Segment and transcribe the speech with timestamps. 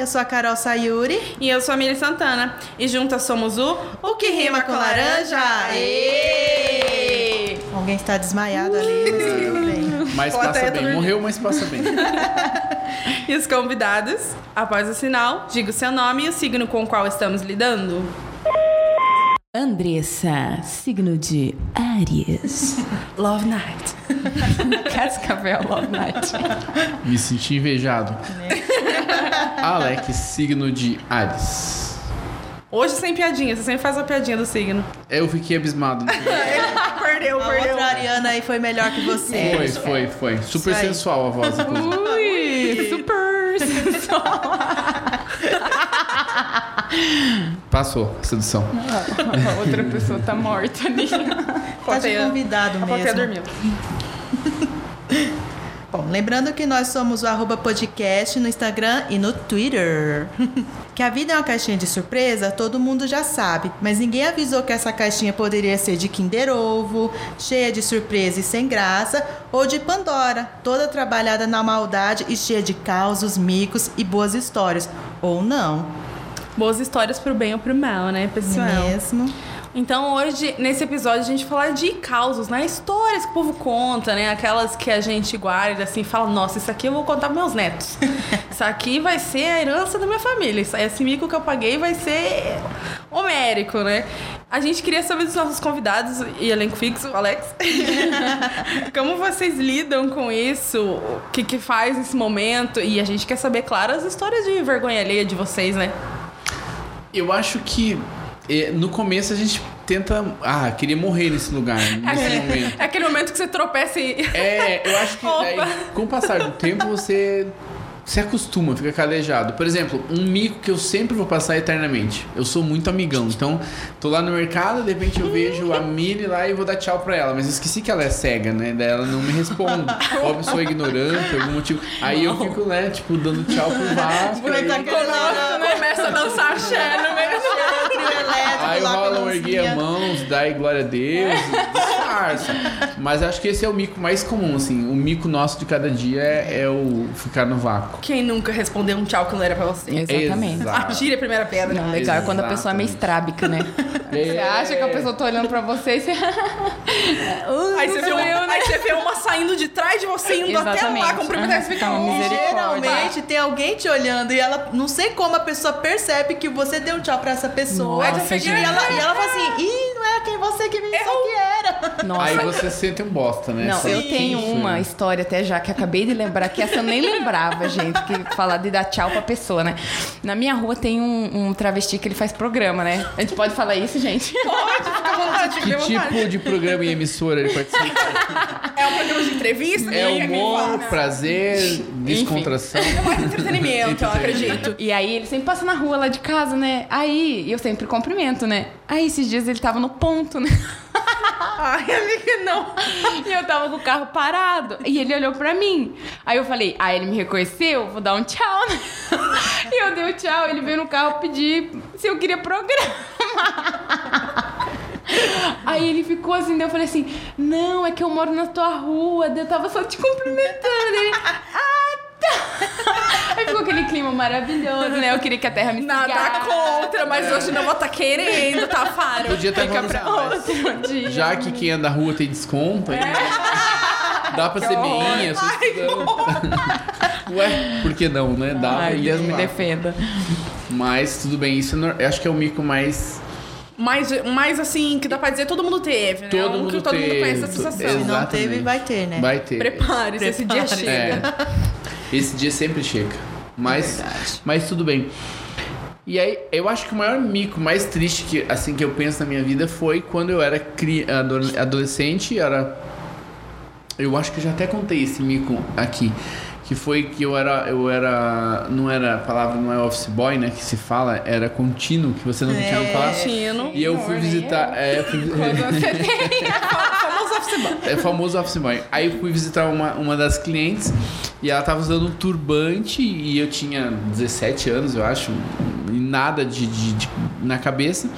[0.00, 1.20] eu sou a Carol Sayuri.
[1.40, 2.56] E eu sou a Miri Santana.
[2.78, 5.38] E juntas somos o O que rima com laranja.
[5.74, 7.58] Ê!
[7.74, 10.14] Alguém está desmaiado ali, mas tudo bem.
[10.14, 10.94] Mas Pô, passa bem.
[10.94, 11.82] Morreu, mas passa bem.
[13.28, 16.86] E os convidados, após o sinal, diga o seu nome e o signo com o
[16.86, 18.02] qual estamos lidando.
[19.54, 22.78] Andressa, signo de Áries.
[23.16, 23.94] Love Night.
[24.92, 26.32] Cascavel Love Night.
[27.04, 28.16] Me senti invejado.
[29.58, 31.98] Alex, signo de Ares.
[32.70, 34.84] Hoje sem piadinha, você sempre faz uma piadinha do signo.
[35.08, 36.04] Eu fiquei abismado.
[37.02, 39.54] perdeu, A outra Ariana aí foi melhor que você.
[39.56, 40.38] Foi, foi, foi.
[40.42, 40.86] Super Isso aí.
[40.88, 41.96] sensual a voz, inclusive.
[41.98, 44.22] Ui, super sensual.
[47.70, 48.64] Passou a sedução.
[49.48, 51.08] A outra pessoa tá morta ali.
[51.08, 53.42] Tá de Plateia- convidado A plateia mesmo.
[53.42, 53.42] dormiu.
[55.92, 60.28] Bom, lembrando que nós somos o arroba podcast no Instagram e no Twitter.
[60.94, 63.72] que a vida é uma caixinha de surpresa, todo mundo já sabe.
[63.82, 68.42] Mas ninguém avisou que essa caixinha poderia ser de Kinder Ovo, cheia de surpresa e
[68.44, 74.04] sem graça, ou de Pandora, toda trabalhada na maldade e cheia de causos, micos e
[74.04, 74.88] boas histórias.
[75.20, 75.86] Ou não.
[76.56, 78.66] Boas histórias pro bem ou pro mal, né, pessoal?
[78.84, 79.28] Mesmo.
[79.72, 82.64] Então hoje, nesse episódio, a gente vai falar de causos, né?
[82.66, 84.28] Histórias que o povo conta, né?
[84.28, 87.38] Aquelas que a gente guarda assim e fala, nossa, isso aqui eu vou contar pros
[87.38, 87.96] meus netos.
[88.50, 90.60] isso aqui vai ser a herança da minha família.
[90.60, 92.58] Isso- Esse mico que eu paguei vai ser
[93.12, 94.04] homérico, né?
[94.50, 97.54] A gente queria saber dos nossos convidados e elenco fixo, Alex.
[98.92, 100.82] Como vocês lidam com isso?
[100.82, 102.80] O que, que faz nesse momento?
[102.80, 105.92] E a gente quer saber, claro, as histórias de vergonha alheia de vocês, né?
[107.14, 107.96] Eu acho que
[108.72, 110.24] no começo a gente tenta.
[110.42, 112.80] Ah, queria morrer nesse lugar, nesse momento.
[112.80, 114.12] É aquele momento que você tropeça e.
[114.34, 115.56] É, eu acho que daí,
[115.94, 117.46] com o passar do tempo você
[118.10, 119.52] se acostuma, fica calejado.
[119.52, 122.26] Por exemplo, um mico que eu sempre vou passar eternamente.
[122.34, 123.60] Eu sou muito amigão, então
[124.00, 126.98] tô lá no mercado, de repente eu vejo a Mili lá e vou dar tchau
[126.98, 128.74] pra ela, mas eu esqueci que ela é cega, né?
[128.76, 129.86] Daí ela não me responde.
[130.24, 131.80] Ou a pessoa é ignorante, por algum motivo.
[132.02, 134.42] Aí eu fico, né, tipo, dando tchau pro Vasco.
[134.42, 137.60] Bruno tá aí- querendo Começa a dançar axé no meio do
[138.60, 141.32] Aí o lá com a mãos, dai glória a Deus,
[141.72, 142.52] disfarça.
[142.98, 144.88] Mas acho que esse é o mico mais comum, assim.
[144.88, 147.99] O mico nosso de cada dia é, é o ficar no vácuo.
[148.00, 149.90] Quem nunca respondeu um tchau que não era pra você?
[149.90, 150.62] Exatamente.
[150.62, 150.92] Exato.
[150.92, 151.74] Atire a primeira pedra.
[151.74, 153.60] Não, legal é quando a pessoa é meio estrábica, né?
[154.10, 156.10] Você acha que a pessoa tá olhando pra você e você.
[157.78, 160.70] Aí você, vê uma, aí você vê uma saindo de trás de você, indo até
[160.70, 161.14] lá, Exatamente.
[161.14, 161.90] cumprimentar e você fica...
[161.90, 162.50] Misericórdia.
[162.50, 166.80] Geralmente tem alguém te olhando e ela não sei como a pessoa percebe que você
[166.80, 168.10] deu um tchau pra essa pessoa.
[168.10, 171.04] Nossa, e, ela, e ela fala assim: ih, não era quem você que me disse
[171.04, 172.04] que era.
[172.04, 172.22] Nossa.
[172.22, 173.66] Aí você sente um bosta, né?
[173.66, 174.80] Não, Só eu tenho uma né?
[174.80, 178.56] história até já que acabei de lembrar, que essa eu nem lembrava, gente, que falar
[178.56, 179.76] de dar tchau pra pessoa, né?
[180.22, 183.06] Na minha rua tem um, um travesti que ele faz programa, né?
[183.16, 184.32] A gente pode falar isso, gente?
[184.42, 188.00] Pode, fica à vontade, Que tipo de programa e emissora ele participa?
[188.76, 189.94] É um programa de entrevista?
[189.94, 192.80] É humor, prazer, descontração.
[192.80, 194.74] É mais entretenimento, eu acredito.
[194.78, 196.86] E aí ele sempre passa na rua lá de casa, né?
[196.88, 198.68] Aí eu sempre cumprimento, né?
[198.88, 200.48] Aí esses dias ele tava no ponto, né?
[201.58, 202.74] Ai, amiga, não.
[203.26, 204.78] E eu tava com o carro parado.
[204.84, 205.96] E ele olhou pra mim.
[206.24, 207.88] Aí eu falei, ah, ele me reconheceu?
[207.88, 208.80] Vou dar um tchau, né?
[209.72, 210.48] E eu dei o tchau.
[210.48, 212.94] Ele veio no carro pedir se eu queria programa.
[215.66, 218.76] Aí ele ficou assim, daí eu falei assim, não, é que eu moro na tua
[218.76, 220.94] rua, daí eu tava só te cumprimentando.
[220.94, 221.40] Ele, ah.
[223.36, 225.14] Aí ficou aquele clima maravilhoso, né?
[225.14, 228.86] Eu queria que a terra me Nada contra, mas hoje não vou estar querendo, tá,
[228.86, 229.28] Faro?
[229.28, 231.10] Podia estar Fica falando pra assim, outro dia.
[231.10, 232.98] já que quem anda na rua tem desconto, aí
[234.36, 236.50] dá pra ser minha, sou estudante.
[237.32, 238.54] Ué, por que não, né?
[238.54, 239.36] Dá Ai, pra ir Deus me lá.
[239.36, 239.94] defenda.
[240.68, 243.20] Mas tudo bem, isso é acho que é o mico mais.
[243.78, 246.28] Mas, mas assim, que dá pra dizer, todo mundo teve, né?
[246.28, 247.20] Todo um mundo que todo mundo teve.
[247.20, 247.88] conhece a sensação.
[247.88, 249.18] Se não teve, vai ter, né?
[249.20, 249.56] Vai ter.
[249.56, 250.90] Prepare-se, esse dia chega.
[251.38, 251.79] É.
[252.12, 253.14] Esse dia sempre chega.
[253.56, 254.40] Mas, Verdade.
[254.44, 255.08] mas tudo bem.
[256.06, 259.20] E aí, eu acho que o maior mico, mais triste que assim que eu penso
[259.20, 262.76] na minha vida foi quando eu era cri- ado- adolescente, era
[263.98, 266.10] eu acho que eu já até contei esse mico aqui,
[266.64, 270.38] que foi que eu era eu era não era a palavra não é office boy,
[270.38, 273.12] né, que se fala, era contínuo, que você não tinha ouvido falar.
[273.12, 273.70] Contínuo.
[273.74, 275.20] E eu fui visitar, é, fui-
[277.40, 277.78] office boy.
[277.92, 278.82] é famoso office boy.
[278.92, 280.92] Aí eu fui visitar uma, uma das clientes
[281.42, 285.30] e ela tava usando um turbante e eu tinha 17 anos, eu acho,
[285.88, 287.08] e nada de, de- de-
[287.42, 288.08] na cabeça.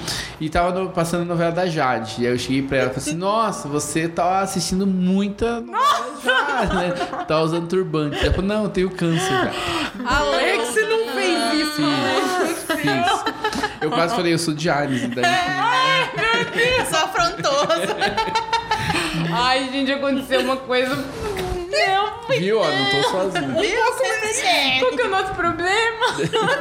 [0.40, 2.16] E tava no- passando a novela da Jade.
[2.22, 6.18] E aí eu cheguei pra ela e falei assim: Nossa, você tá assistindo muita novela
[6.24, 6.90] da Jade, né?
[7.28, 8.16] Tá usando turbante.
[8.20, 9.52] Ela falou: Não, eu tenho câncer, cara.
[10.04, 11.82] Alex não fez isso
[12.76, 13.32] Fiz.
[13.80, 15.02] Eu quase falei, eu sou de Ares.
[15.14, 15.24] Daí,
[16.90, 17.94] Só afrontoso.
[19.32, 20.94] Ai, gente, aconteceu uma coisa.
[20.96, 22.58] Não, viu?
[22.60, 23.60] Ó, não tô sozinho.
[23.60, 23.82] Viu?
[24.80, 26.06] Qual que é o nosso problema?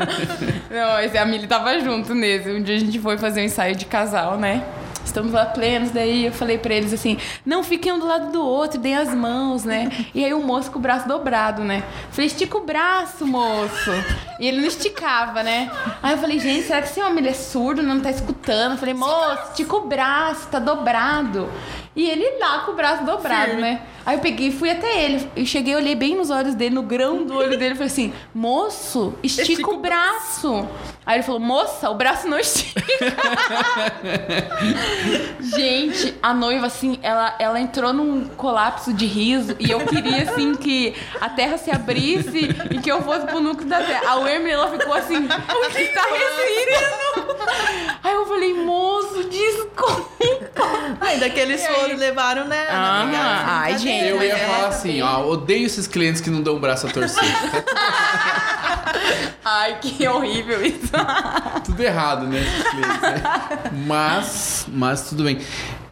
[0.70, 2.50] Não, esse, a Mili tava junto nesse.
[2.50, 4.64] Um dia a gente foi fazer um ensaio de casal, né?
[5.04, 8.42] Estamos lá plenos, daí eu falei pra eles assim: não fiquem um do lado do
[8.42, 9.90] outro, deem as mãos, né?
[10.14, 11.84] E aí o moço com o braço dobrado, né?
[12.12, 13.92] Falei: estica o braço, moço.
[14.40, 15.70] E ele não esticava, né?
[16.02, 18.74] Aí eu falei: gente, será que esse homem ele é surdo, não tá escutando?
[18.74, 21.50] Eu falei: moço, estica o braço, tá dobrado.
[21.96, 23.82] E ele lá com o braço dobrado, né?
[24.06, 25.30] Aí eu peguei e fui até ele.
[25.36, 28.14] E cheguei, olhei bem nos olhos dele, no grão do olho dele, e falei assim:
[28.34, 30.68] moço, estica, Estica o braço.
[31.06, 32.82] Aí ele falou: moça, o braço não estica.
[35.42, 40.56] Gente, a noiva, assim, ela, ela entrou num colapso de riso e eu queria, assim,
[40.56, 44.14] que a terra se abrisse e que eu fosse pro núcleo da terra.
[44.14, 47.36] A Emily, ela ficou assim, o que tá respirando?
[48.04, 48.41] Aí eu falei,
[51.22, 52.68] Ainda que eles foram, levaram, né?
[52.70, 56.42] Ah, brincadeira, ai, gente, Eu ia é falar assim, ó, odeio esses clientes que não
[56.42, 57.24] dão o braço a torcer.
[59.44, 60.92] Ai, que horrível isso.
[61.66, 62.40] tudo errado, né?
[62.40, 63.22] esses clientes, né?
[63.88, 65.40] Mas, mas tudo bem.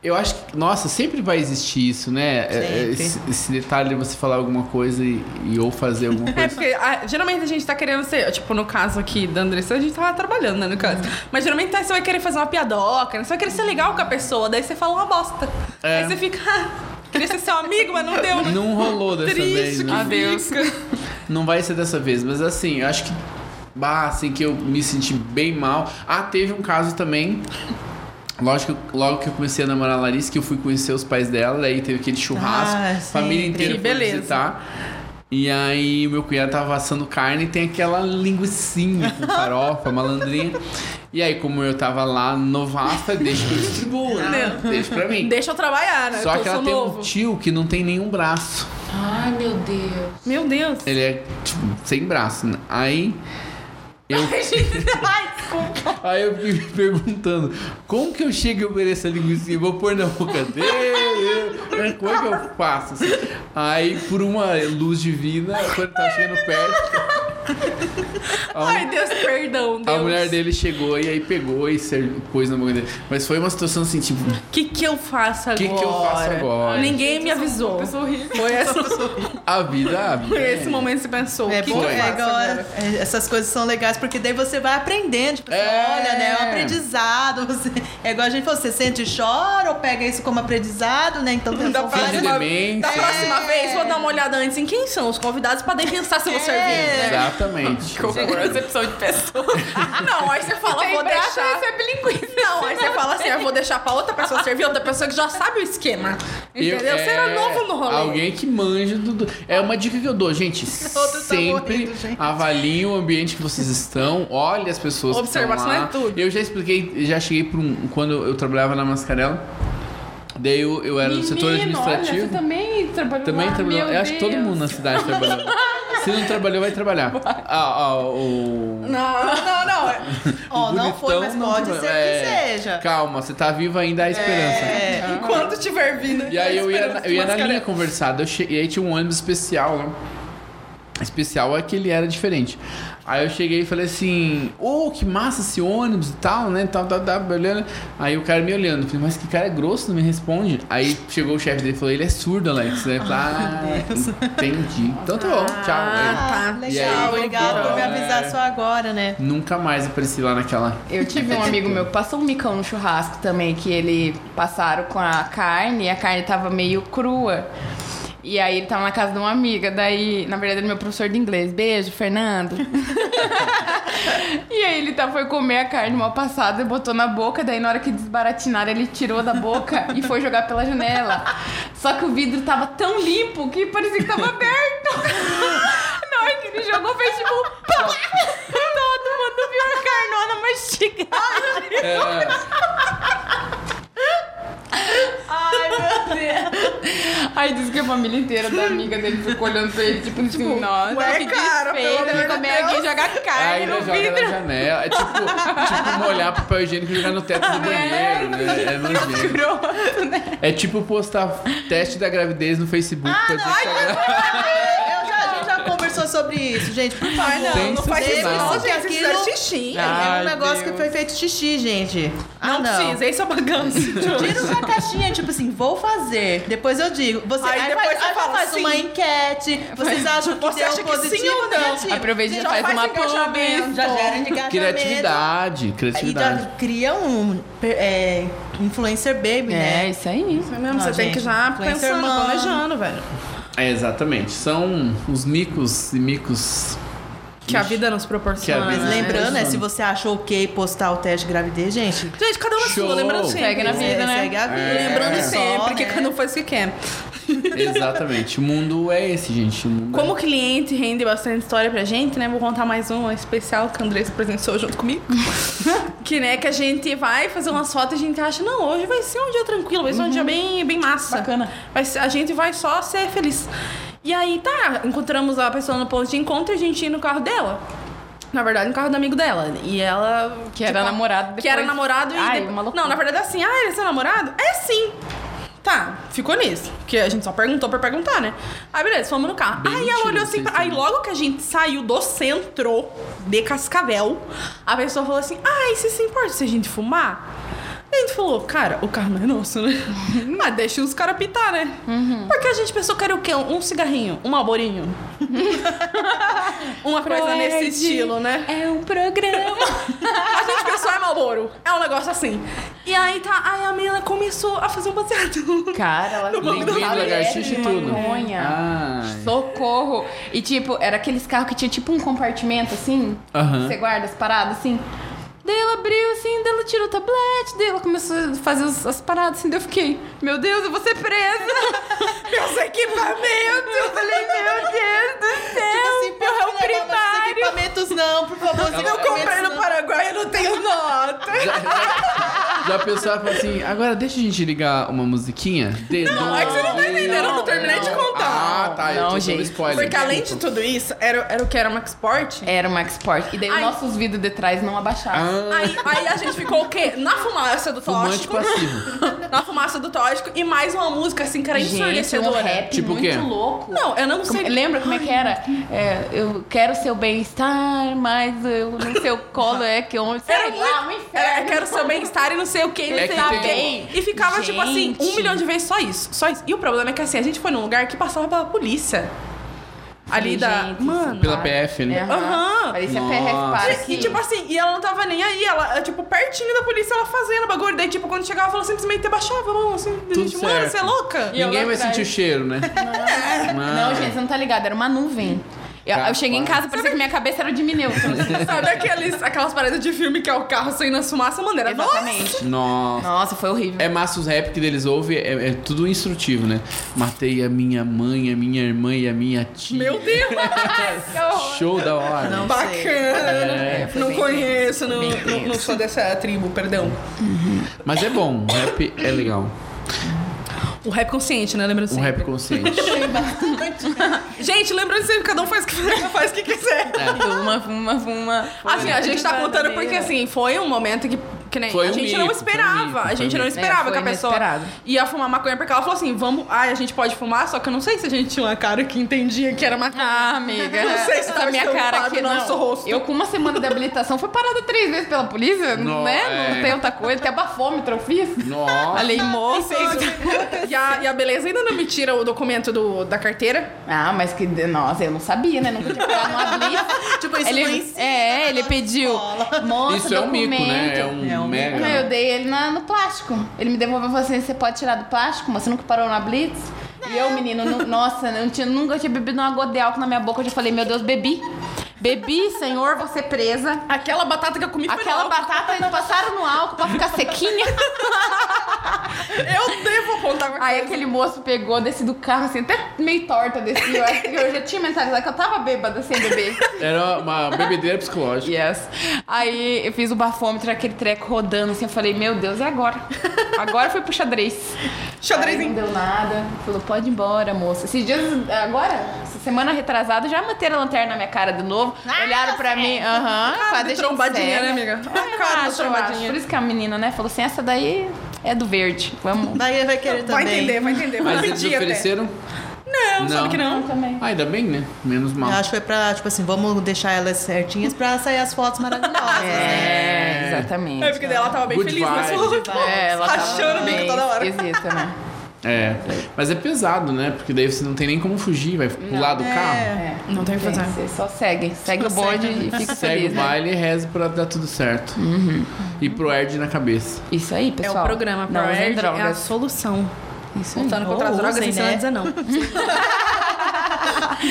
[0.01, 2.48] Eu acho que, nossa, sempre vai existir isso, né?
[2.50, 2.90] É, é.
[2.92, 6.50] Esse, esse detalhe de você falar alguma coisa e, e ou fazer alguma É, coisa.
[6.56, 9.80] porque ah, geralmente a gente tá querendo ser, tipo, no caso aqui da Andressa, a
[9.80, 11.01] gente tava trabalhando, né, no caso.
[11.34, 13.25] Mas geralmente tá, você vai querer fazer uma piadoca, né?
[13.25, 15.50] você vai querer ser legal com a pessoa, daí você fala uma bosta.
[15.84, 15.98] É.
[16.04, 16.69] Aí você fica, ah,
[17.12, 18.42] queria ser seu amigo, mas não deu.
[18.54, 19.94] Não rolou dessa Triste vez, né?
[20.00, 20.50] Adeus.
[21.28, 23.12] Não vai ser dessa vez, mas assim, eu acho que.
[23.75, 25.92] Bah, assim, que eu me senti bem mal.
[26.07, 27.42] Ah, teve um caso também.
[28.41, 31.30] Lógico, logo que eu comecei a namorar a Larissa, que eu fui conhecer os pais
[31.30, 34.15] dela, aí teve aquele churrasco, Ah, família inteira Que foi beleza.
[34.18, 34.95] visitar.
[35.31, 40.53] E aí o meu cunhado tava assando carne e tem aquela linguicinha com farofa, malandrinha.
[41.13, 44.59] E aí, como eu tava lá novaça, deixa que eu distribuo, né?
[44.63, 45.27] Deixa pra mim.
[45.27, 46.19] Deixa eu trabalhar, né?
[46.19, 47.00] Só que ela tem novo.
[47.00, 48.68] um tio que não tem nenhum braço.
[48.94, 50.09] Ai, meu Deus.
[50.25, 50.80] Meu Deus.
[50.86, 52.57] Ele é, tipo, sem braço, né?
[52.69, 53.13] Aí.
[54.07, 55.38] Eu, Ai, desculpa.
[56.04, 57.54] Aí eu fiquei me perguntando,
[57.88, 59.57] como que eu chego e ofereço a linguiça?
[59.57, 61.60] Vou pôr na boca dele?
[61.98, 62.94] Como é que eu faço?
[62.96, 63.12] assim?
[63.56, 67.30] Aí, por uma luz divina, quando tá chegando perto,
[68.54, 70.01] a, Ai, Deus, perdão, a Deus.
[70.01, 71.80] mulher dele chegou e aí pegou e
[72.31, 72.88] pôs na boca dele.
[73.10, 75.57] Mas foi uma situação assim, tipo, o O que que eu faço agora?
[75.57, 76.80] que, que eu faço agora?
[76.81, 77.78] Ninguém me avisou.
[77.78, 78.30] Pessoa horrível.
[78.36, 78.74] Foi, essa,
[79.46, 80.28] A vida, a vida.
[80.28, 81.51] foi esse momento que você pensou.
[81.51, 82.68] É o que, bom, que eu é faço agora, agora?
[82.78, 85.38] é, essas coisas são legais, porque daí você vai aprendendo.
[85.39, 85.86] Tipo, assim, É.
[86.00, 86.38] olha, né?
[86.39, 87.47] É um aprendizado.
[87.47, 87.71] Você,
[88.03, 91.33] é igual a gente falou, você sente e chora ou pega isso como aprendizado, né?
[91.33, 92.81] Então tem Da próxima, demência.
[92.81, 96.19] da próxima vez, vou dar uma olhada antes em quem são os convidados pra pensar
[96.19, 96.59] se eu vou servir.
[96.62, 97.07] né?
[97.07, 97.97] Exatamente.
[98.39, 99.45] Recepção de pessoa.
[100.06, 101.44] Não, aí você fala, Tem vou deixar.
[101.56, 102.33] recebe linguiça.
[102.36, 105.15] Não, aí você fala assim, eu vou deixar pra outra pessoa servir, outra pessoa que
[105.15, 106.18] já sabe o esquema.
[106.56, 106.80] Entendeu?
[106.80, 107.95] Eu- você era é, novo no rolê.
[107.95, 110.65] Alguém que manja do, É uma dica que eu dou, gente.
[110.95, 112.18] Outro tá sempre morrendo, gente.
[112.21, 116.05] avaliem o ambiente que vocês estão, olhe as pessoas Observação que estão lá.
[116.05, 116.19] é tudo.
[116.19, 117.87] Eu já expliquei, já cheguei para um.
[117.91, 119.43] Quando eu trabalhava na Mascarela,
[120.37, 122.27] daí eu, eu era no setor Menino, Olha, administrativo.
[122.27, 123.55] você também trabalhou Também lá?
[123.55, 123.89] trabalhou.
[123.89, 125.45] Eu acho que todo mundo na cidade trabalhou.
[126.03, 127.12] Se não trabalhou, vai trabalhar.
[127.25, 128.86] Ah, ah, o.
[128.88, 129.95] Não, não, não.
[130.50, 132.77] Ó, o não foi, mas pode ser É, que seja.
[132.77, 134.65] Calma, você tá vivo ainda, há esperança.
[134.65, 135.19] É.
[135.21, 136.31] Enquanto tiver vindo.
[136.31, 138.48] E aí eu ia, esperando eu ia na linha conversar, daí eu che...
[138.50, 139.89] e aí tinha um ônibus especial, né?
[141.01, 142.57] Especial é que ele era diferente.
[143.10, 146.68] Aí eu cheguei e falei assim, ô, que massa esse ônibus e tal, né?
[146.72, 147.66] Tal, tal, tal, olhando.
[147.98, 150.60] Aí o cara me olhando, falei, mas que cara é grosso, não me responde.
[150.70, 152.86] Aí chegou o chefe dele e falou, ele é surdo, Alex.
[152.86, 153.18] Aí eu falei,
[154.22, 154.94] ah, entendi.
[155.04, 155.75] Então tá bom, tchau.
[155.75, 156.68] Aí, Ah, tá.
[156.68, 157.00] E legal.
[157.00, 157.86] aí, Obrigado por me é.
[157.86, 159.16] avisar só agora, né?
[159.18, 160.78] nunca mais apareci lá naquela.
[160.92, 164.84] Eu tive um amigo meu que passou um micão no churrasco também, que ele passaram
[164.84, 167.48] com a carne e a carne tava meio crua.
[168.21, 170.77] E aí ele tava na casa de uma amiga, daí, na verdade, ele é meu
[170.77, 171.53] professor de inglês.
[171.53, 172.55] Beijo, Fernando.
[174.51, 177.59] e aí ele tá, foi comer a carne mal passada e botou na boca, daí
[177.61, 181.23] na hora que desbaratinaram, ele tirou da boca e foi jogar pela janela.
[181.75, 184.97] Só que o vidro tava tão limpo que parecia que tava aberto.
[186.11, 187.43] na hora que ele jogou, fez tipo.
[187.67, 187.88] pá!
[188.51, 191.19] Todo mundo viu a carnona mastigada.
[194.71, 196.69] Ai, meu Deus.
[197.35, 200.59] Aí disse que a família inteira da amiga dele ficou olhando pra ele, tipo, assim,
[200.59, 203.65] nossa, ué, que cara, pelo desfeita, amor vai de comer aqui e jogar carne Aí
[203.65, 204.29] no joga na vidro.
[204.29, 204.85] janela.
[204.85, 208.63] É tipo, tipo molhar papel higiênico e jogar no teto do banheiro, né?
[208.73, 209.29] É nojento.
[209.29, 210.23] Grosso, né?
[210.41, 211.27] É tipo postar
[211.69, 214.78] teste da gravidez no Facebook pra dizer que
[215.89, 216.96] conversou sobre isso, gente?
[216.96, 217.31] Por favor.
[217.31, 218.72] Ai, não, não faz isso não, gente.
[218.72, 219.77] Aquilo- xixi.
[219.77, 220.72] É Ai, um negócio Deus.
[220.72, 222.12] que foi feito xixi, gente.
[222.41, 222.75] Ah, não, não.
[222.75, 223.79] precisa, esse é o baganço.
[223.93, 226.46] Tira uma caixinha, tipo assim, vou fazer.
[226.48, 227.22] Depois eu digo.
[227.27, 228.60] Você, Aí aí, depois faz, você aí fala faz sim.
[228.60, 229.60] uma enquete.
[229.75, 231.50] Vocês acham que Você deu acha que sim ou não?
[231.50, 231.93] negativo?
[231.96, 233.75] Aproveita e já faz uma engajamento, publi.
[233.75, 234.50] Já gera engajamento.
[234.50, 236.39] Criatividade, criatividade.
[236.43, 238.25] já cria um é,
[238.60, 239.89] influencer baby, É, né?
[239.89, 240.22] isso aí.
[240.22, 243.03] É mesmo, Não, você tem gente, que já pensando, planejando, velho.
[243.62, 244.32] É, exatamente.
[244.32, 246.78] São os micos e micos.
[247.46, 248.62] Que a vida nos proporciona.
[248.62, 249.01] Que a Mas vida- né?
[249.01, 249.51] lembrando, né, Exato.
[249.51, 252.86] se você achou ok postar o teste de gravidez, gente, Gente, cada uma é Show.
[252.86, 253.42] sua, lembrando sempre.
[253.42, 254.20] Segue na vida, é, né?
[254.22, 254.60] segue a vida.
[254.62, 254.88] É.
[254.89, 255.22] Lembrando É.
[255.24, 255.92] sempre Só, que né?
[255.92, 256.74] cada um faz o que quer.
[257.55, 258.39] Exatamente.
[258.39, 259.67] O mundo é esse, gente.
[259.67, 260.19] O Como é...
[260.19, 262.27] cliente rende bastante história pra gente, né?
[262.27, 265.01] Vou contar mais uma especial que a Andressa presenciou junto comigo.
[266.03, 268.86] que, né, que a gente vai fazer umas fotos e a gente acha, não, hoje
[268.86, 271.17] vai ser um dia tranquilo, vai ser um dia bem, bem massa.
[271.17, 271.50] Bacana.
[271.74, 273.48] Vai ser- a gente vai só ser feliz.
[274.03, 277.00] E aí, tá, encontramos a pessoa no ponto de encontro e a gente ia no
[277.00, 277.59] carro dela.
[278.31, 279.51] Na verdade, no carro do amigo dela.
[279.63, 280.38] E ela.
[280.53, 281.75] Que era namorado Que era depois.
[281.75, 282.17] namorado e.
[282.17, 282.83] Ai, depois- uma loucura.
[282.83, 284.33] Não, na verdade, assim, ah, ele é seu namorado?
[284.39, 284.91] É sim.
[285.69, 286.71] Tá, ficou nisso.
[286.79, 288.33] Porque a gente só perguntou pra perguntar, né?
[288.73, 289.61] Aí, beleza, fomos no carro.
[289.61, 290.41] Bem aí ela olhou assim.
[290.41, 290.83] pra- Aí, também.
[290.83, 292.85] logo que a gente saiu do centro
[293.27, 294.19] de Cascavel,
[294.65, 297.29] a pessoa falou assim: Ah, e se se importa se a gente fumar?
[297.91, 299.74] E a gente falou, cara, o carro não é nosso, né?
[300.38, 301.72] Mas deixa os caras pitar, né?
[302.27, 303.34] Porque a gente pensou que era o quê?
[303.34, 304.84] Um cigarrinho, um malborinho.
[306.84, 308.46] Uma coisa nesse estilo, né?
[308.48, 309.58] É um programa.
[310.00, 311.51] A gente pensou é Malboro.
[311.63, 312.41] É um negócio assim.
[312.86, 315.74] E aí tá, aí a menina começou a fazer um baseado.
[315.75, 317.91] Cara, ela Linguinha do lagartixa e tudo.
[317.93, 319.01] Maconha.
[319.24, 320.05] Socorro!
[320.34, 323.67] E tipo, era aqueles carros que tinha tipo um compartimento assim, Aham.
[323.67, 324.79] você guarda as paradas assim.
[325.50, 328.86] Daí ela abriu assim, daí ela tirou o tablete, daí ela começou a fazer as,
[328.86, 331.44] as paradas assim, daí eu fiquei, meu Deus, eu vou ser presa!
[332.29, 333.75] Meus equipamentos.
[333.75, 335.72] Eu falei, meu Deus do céu!
[335.72, 337.32] Tipo assim, pode levar nossos primário!
[337.32, 338.65] equipamentos não, por favor.
[338.65, 339.58] os Eu comprei no não.
[339.58, 341.32] Paraguai e não tenho nota.
[342.68, 345.72] Já e falou assim: agora deixa a gente ligar uma musiquinha?
[346.15, 348.20] Não, é que você não tá entendendo, eu não terminei de contar.
[348.29, 348.94] Ah, tá.
[348.94, 349.41] eu Não, tô gente.
[349.44, 349.75] spoiler.
[349.77, 352.41] Porque além de tudo isso, era, era o que era Max Sport.
[352.46, 353.34] Era o Max Sport.
[353.34, 353.56] E daí Ai.
[353.56, 355.20] os nossos vidros de trás não abaixavam.
[355.20, 356.93] Ah, Aí, aí a gente ficou o quê?
[356.98, 358.34] Na fumaça do fumante tóxico.
[358.36, 359.19] passivo.
[359.31, 360.31] Na fumaça do tóxico.
[360.36, 362.41] E mais uma música assim que era Gente, um ensurdecedora.
[362.41, 363.15] rap Tipo o muito quê?
[363.17, 363.72] louco.
[363.72, 364.50] Não, eu não Como- sei.
[364.50, 365.43] lembra como é que era?
[365.72, 370.55] É, eu quero seu bem-estar, mas eu no seu colo é que eu sei Era
[370.55, 371.50] lá, muito- um É, inferno.
[371.50, 373.98] quero seu bem-estar e não sei o que, não É sei que o tem- quê.
[374.00, 376.10] E ficava, tipo assim, um milhão de vezes só isso.
[376.12, 376.43] Só isso.
[376.48, 379.10] E o problema é que assim, a gente foi num lugar que passava pela polícia.
[380.12, 380.75] Ali da.
[380.80, 381.20] Mano.
[381.20, 382.08] Pela PF, né?
[382.10, 382.72] Aham.
[382.72, 383.13] Parecia Nossa.
[383.16, 383.34] PRF
[383.86, 386.63] para E, tipo assim, e ela não tava nem aí, ela, é, tipo, pertinho da
[386.63, 387.75] polícia, ela fazendo bagulho.
[387.75, 389.98] Daí, tipo, quando chegava, ela simplesmente abaixava a mão, assim.
[390.08, 390.72] Tudo gente, mano, certo.
[390.72, 391.30] você é louca?
[391.34, 391.80] E Ninguém vai atrás.
[391.96, 392.60] sentir o cheiro, né?
[393.56, 395.42] Não, gente, você não tá ligado, era uma nuvem.
[395.89, 398.46] Eu, eu cheguei em casa, parecia que minha cabeça era de assim.
[398.46, 401.60] Sabe aqueles, aquelas paradas de filme que é o carro saindo na fumaça, mano?
[401.60, 401.98] Era nossa.
[401.98, 402.46] Exatamente.
[402.46, 403.08] Nossa.
[403.08, 403.75] Nossa, foi horrível.
[403.79, 406.60] É massa os rap que eles ouvem, é, é tudo instrutivo, né?
[406.96, 409.77] Matei a minha mãe, a minha irmã e a minha tia.
[409.77, 410.29] Meu Deus!
[411.58, 412.29] Show da hora.
[412.29, 412.69] Não Bacana!
[412.69, 416.91] É, foi não conheço, não, não, não sou dessa tribo, perdão.
[417.86, 419.50] Mas é bom, o rap é legal.
[420.89, 421.67] O rap consciente, né?
[421.67, 422.03] Lembrando sempre.
[422.03, 422.81] rap consciente.
[424.41, 425.75] Gente, lembrando sempre, cada um faz o que,
[426.10, 426.91] faz o que quiser.
[427.22, 428.50] Fuma, fuma, fuma.
[428.65, 431.19] Assim, a gente tá contando porque, assim, foi um momento que,
[431.50, 432.86] que nem, Foi a um gente não mico, foi um esperava.
[432.86, 433.58] mico, a foi gente um não mico.
[433.58, 434.65] esperava É, que a pessoa inesperado.
[434.86, 437.68] ia fumar maconha, porque ela falou assim, vamos, ai, a gente pode fumar, só que
[437.70, 440.03] eu não sei se a gente tinha uma cara que entendia que era maconha.
[440.03, 440.70] Ah, amiga.
[440.84, 442.36] Não sei se essa tava minha cara estampado aqui no não.
[442.36, 442.88] nosso rosto.
[442.89, 446.22] Eu com uma semana de habilitação fui parada três vezes pela polícia, Não, né?
[446.50, 446.53] é.
[446.56, 448.46] Não tem outra coisa, até bafômetro eu fiz.
[448.46, 448.74] Nossa.
[448.98, 449.75] Falei, moça.
[450.68, 453.72] E a, e a beleza ainda não me tira o documento do, da carteira.
[453.88, 454.46] Ah, mas que.
[454.48, 455.72] Nossa, eu não sabia, né?
[455.72, 456.84] Nunca tinha pegado uma blitz.
[457.20, 459.12] Tipo, isso ele, É, ele pediu.
[459.13, 459.62] escola.
[459.65, 461.00] Moça, Isso é um mico, né?
[461.00, 461.79] É um, É mega.
[461.79, 463.38] Não, eu dei ele na- no plástico.
[463.58, 466.08] Ele me devolveu e falou assim: você pode tirar do plástico, mas você nunca parou
[466.08, 466.60] na Blitz?
[467.10, 470.00] E eu, menino, nu- nossa, eu não tinha, nunca tinha bebido uma gota de álcool
[470.01, 470.41] na minha boca.
[470.41, 471.41] Eu já falei, meu Deus, bebi.
[472.01, 473.81] Bebi, senhor, você presa.
[473.89, 475.41] Aquela batata que eu comi foi Aquela no álcool.
[475.48, 477.65] batata eles passaram no álcool pra ficar sequinha.
[480.60, 483.96] Aí aquele moço pegou, desci do carro, assim, até meio torta desci.
[483.96, 486.58] Eu, acho que eu já tinha mentalizado que eu tava bêbada sem beber.
[486.82, 488.51] Era uma bebedeira psicológica.
[488.51, 488.88] Yes.
[489.28, 493.01] Aí eu fiz o bafômetro, aquele treco rodando, assim, eu falei, meu Deus, e agora?
[493.58, 494.75] Agora foi pro xadrez.
[495.21, 496.45] Xadrez Aí em não deu nada.
[496.65, 497.85] Falou, pode ir embora, moça.
[497.85, 501.93] Esses dias, agora, essa semana retrasada, já meteram a lanterna na minha cara de novo.
[502.23, 505.01] Olharam pra mim, aham, Cara quase trombadinha, né, amiga?
[505.13, 506.29] Eu A cara acho, trombadinha.
[506.29, 508.09] Por isso que a menina, né, falou assim, essa daí
[508.43, 509.13] é do verde.
[509.23, 509.57] Vamos.
[509.57, 510.63] Vai, vai querer Vai também.
[510.63, 511.21] entender, vai entender.
[511.21, 511.85] Mas eles pedir até.
[512.89, 513.22] Ofereceram.
[513.22, 513.84] Não, sabe que não.
[513.84, 514.17] também.
[514.22, 514.84] Ah, ainda bem, né?
[515.03, 515.50] Menos mal.
[515.51, 518.79] Eu acho que foi pra, tipo assim, vamos deixar elas certinhas pra sair as fotos
[518.79, 519.41] maravilhosas.
[519.41, 519.50] né?
[519.50, 521.03] É, exatamente.
[521.03, 522.67] É porque daí ela tava bem Good feliz fotos.
[522.88, 524.46] É, ela Rachando tava o bico toda hora.
[524.46, 525.13] esquisita, né?
[525.62, 525.93] É.
[526.38, 527.34] Mas é pesado, né?
[527.36, 529.77] Porque daí você não tem nem como fugir, vai pular do carro.
[529.77, 530.15] É.
[530.29, 530.86] Não tem o que fazer.
[530.86, 531.74] Você só segue.
[531.75, 533.41] Segue o bonde e fica Segue feliz, o né?
[533.43, 535.15] baile e reza pra dar tudo certo.
[536.00, 537.22] E pro Erd na cabeça.
[537.29, 538.05] Isso aí, É pessoal.
[538.05, 538.48] o programa.
[538.50, 540.10] Não usem ProErd é a solução.
[540.56, 540.86] Isso aí.
[540.86, 541.91] Lutando contra as Ou drogas, usem, né?
[541.91, 542.25] a dizer não.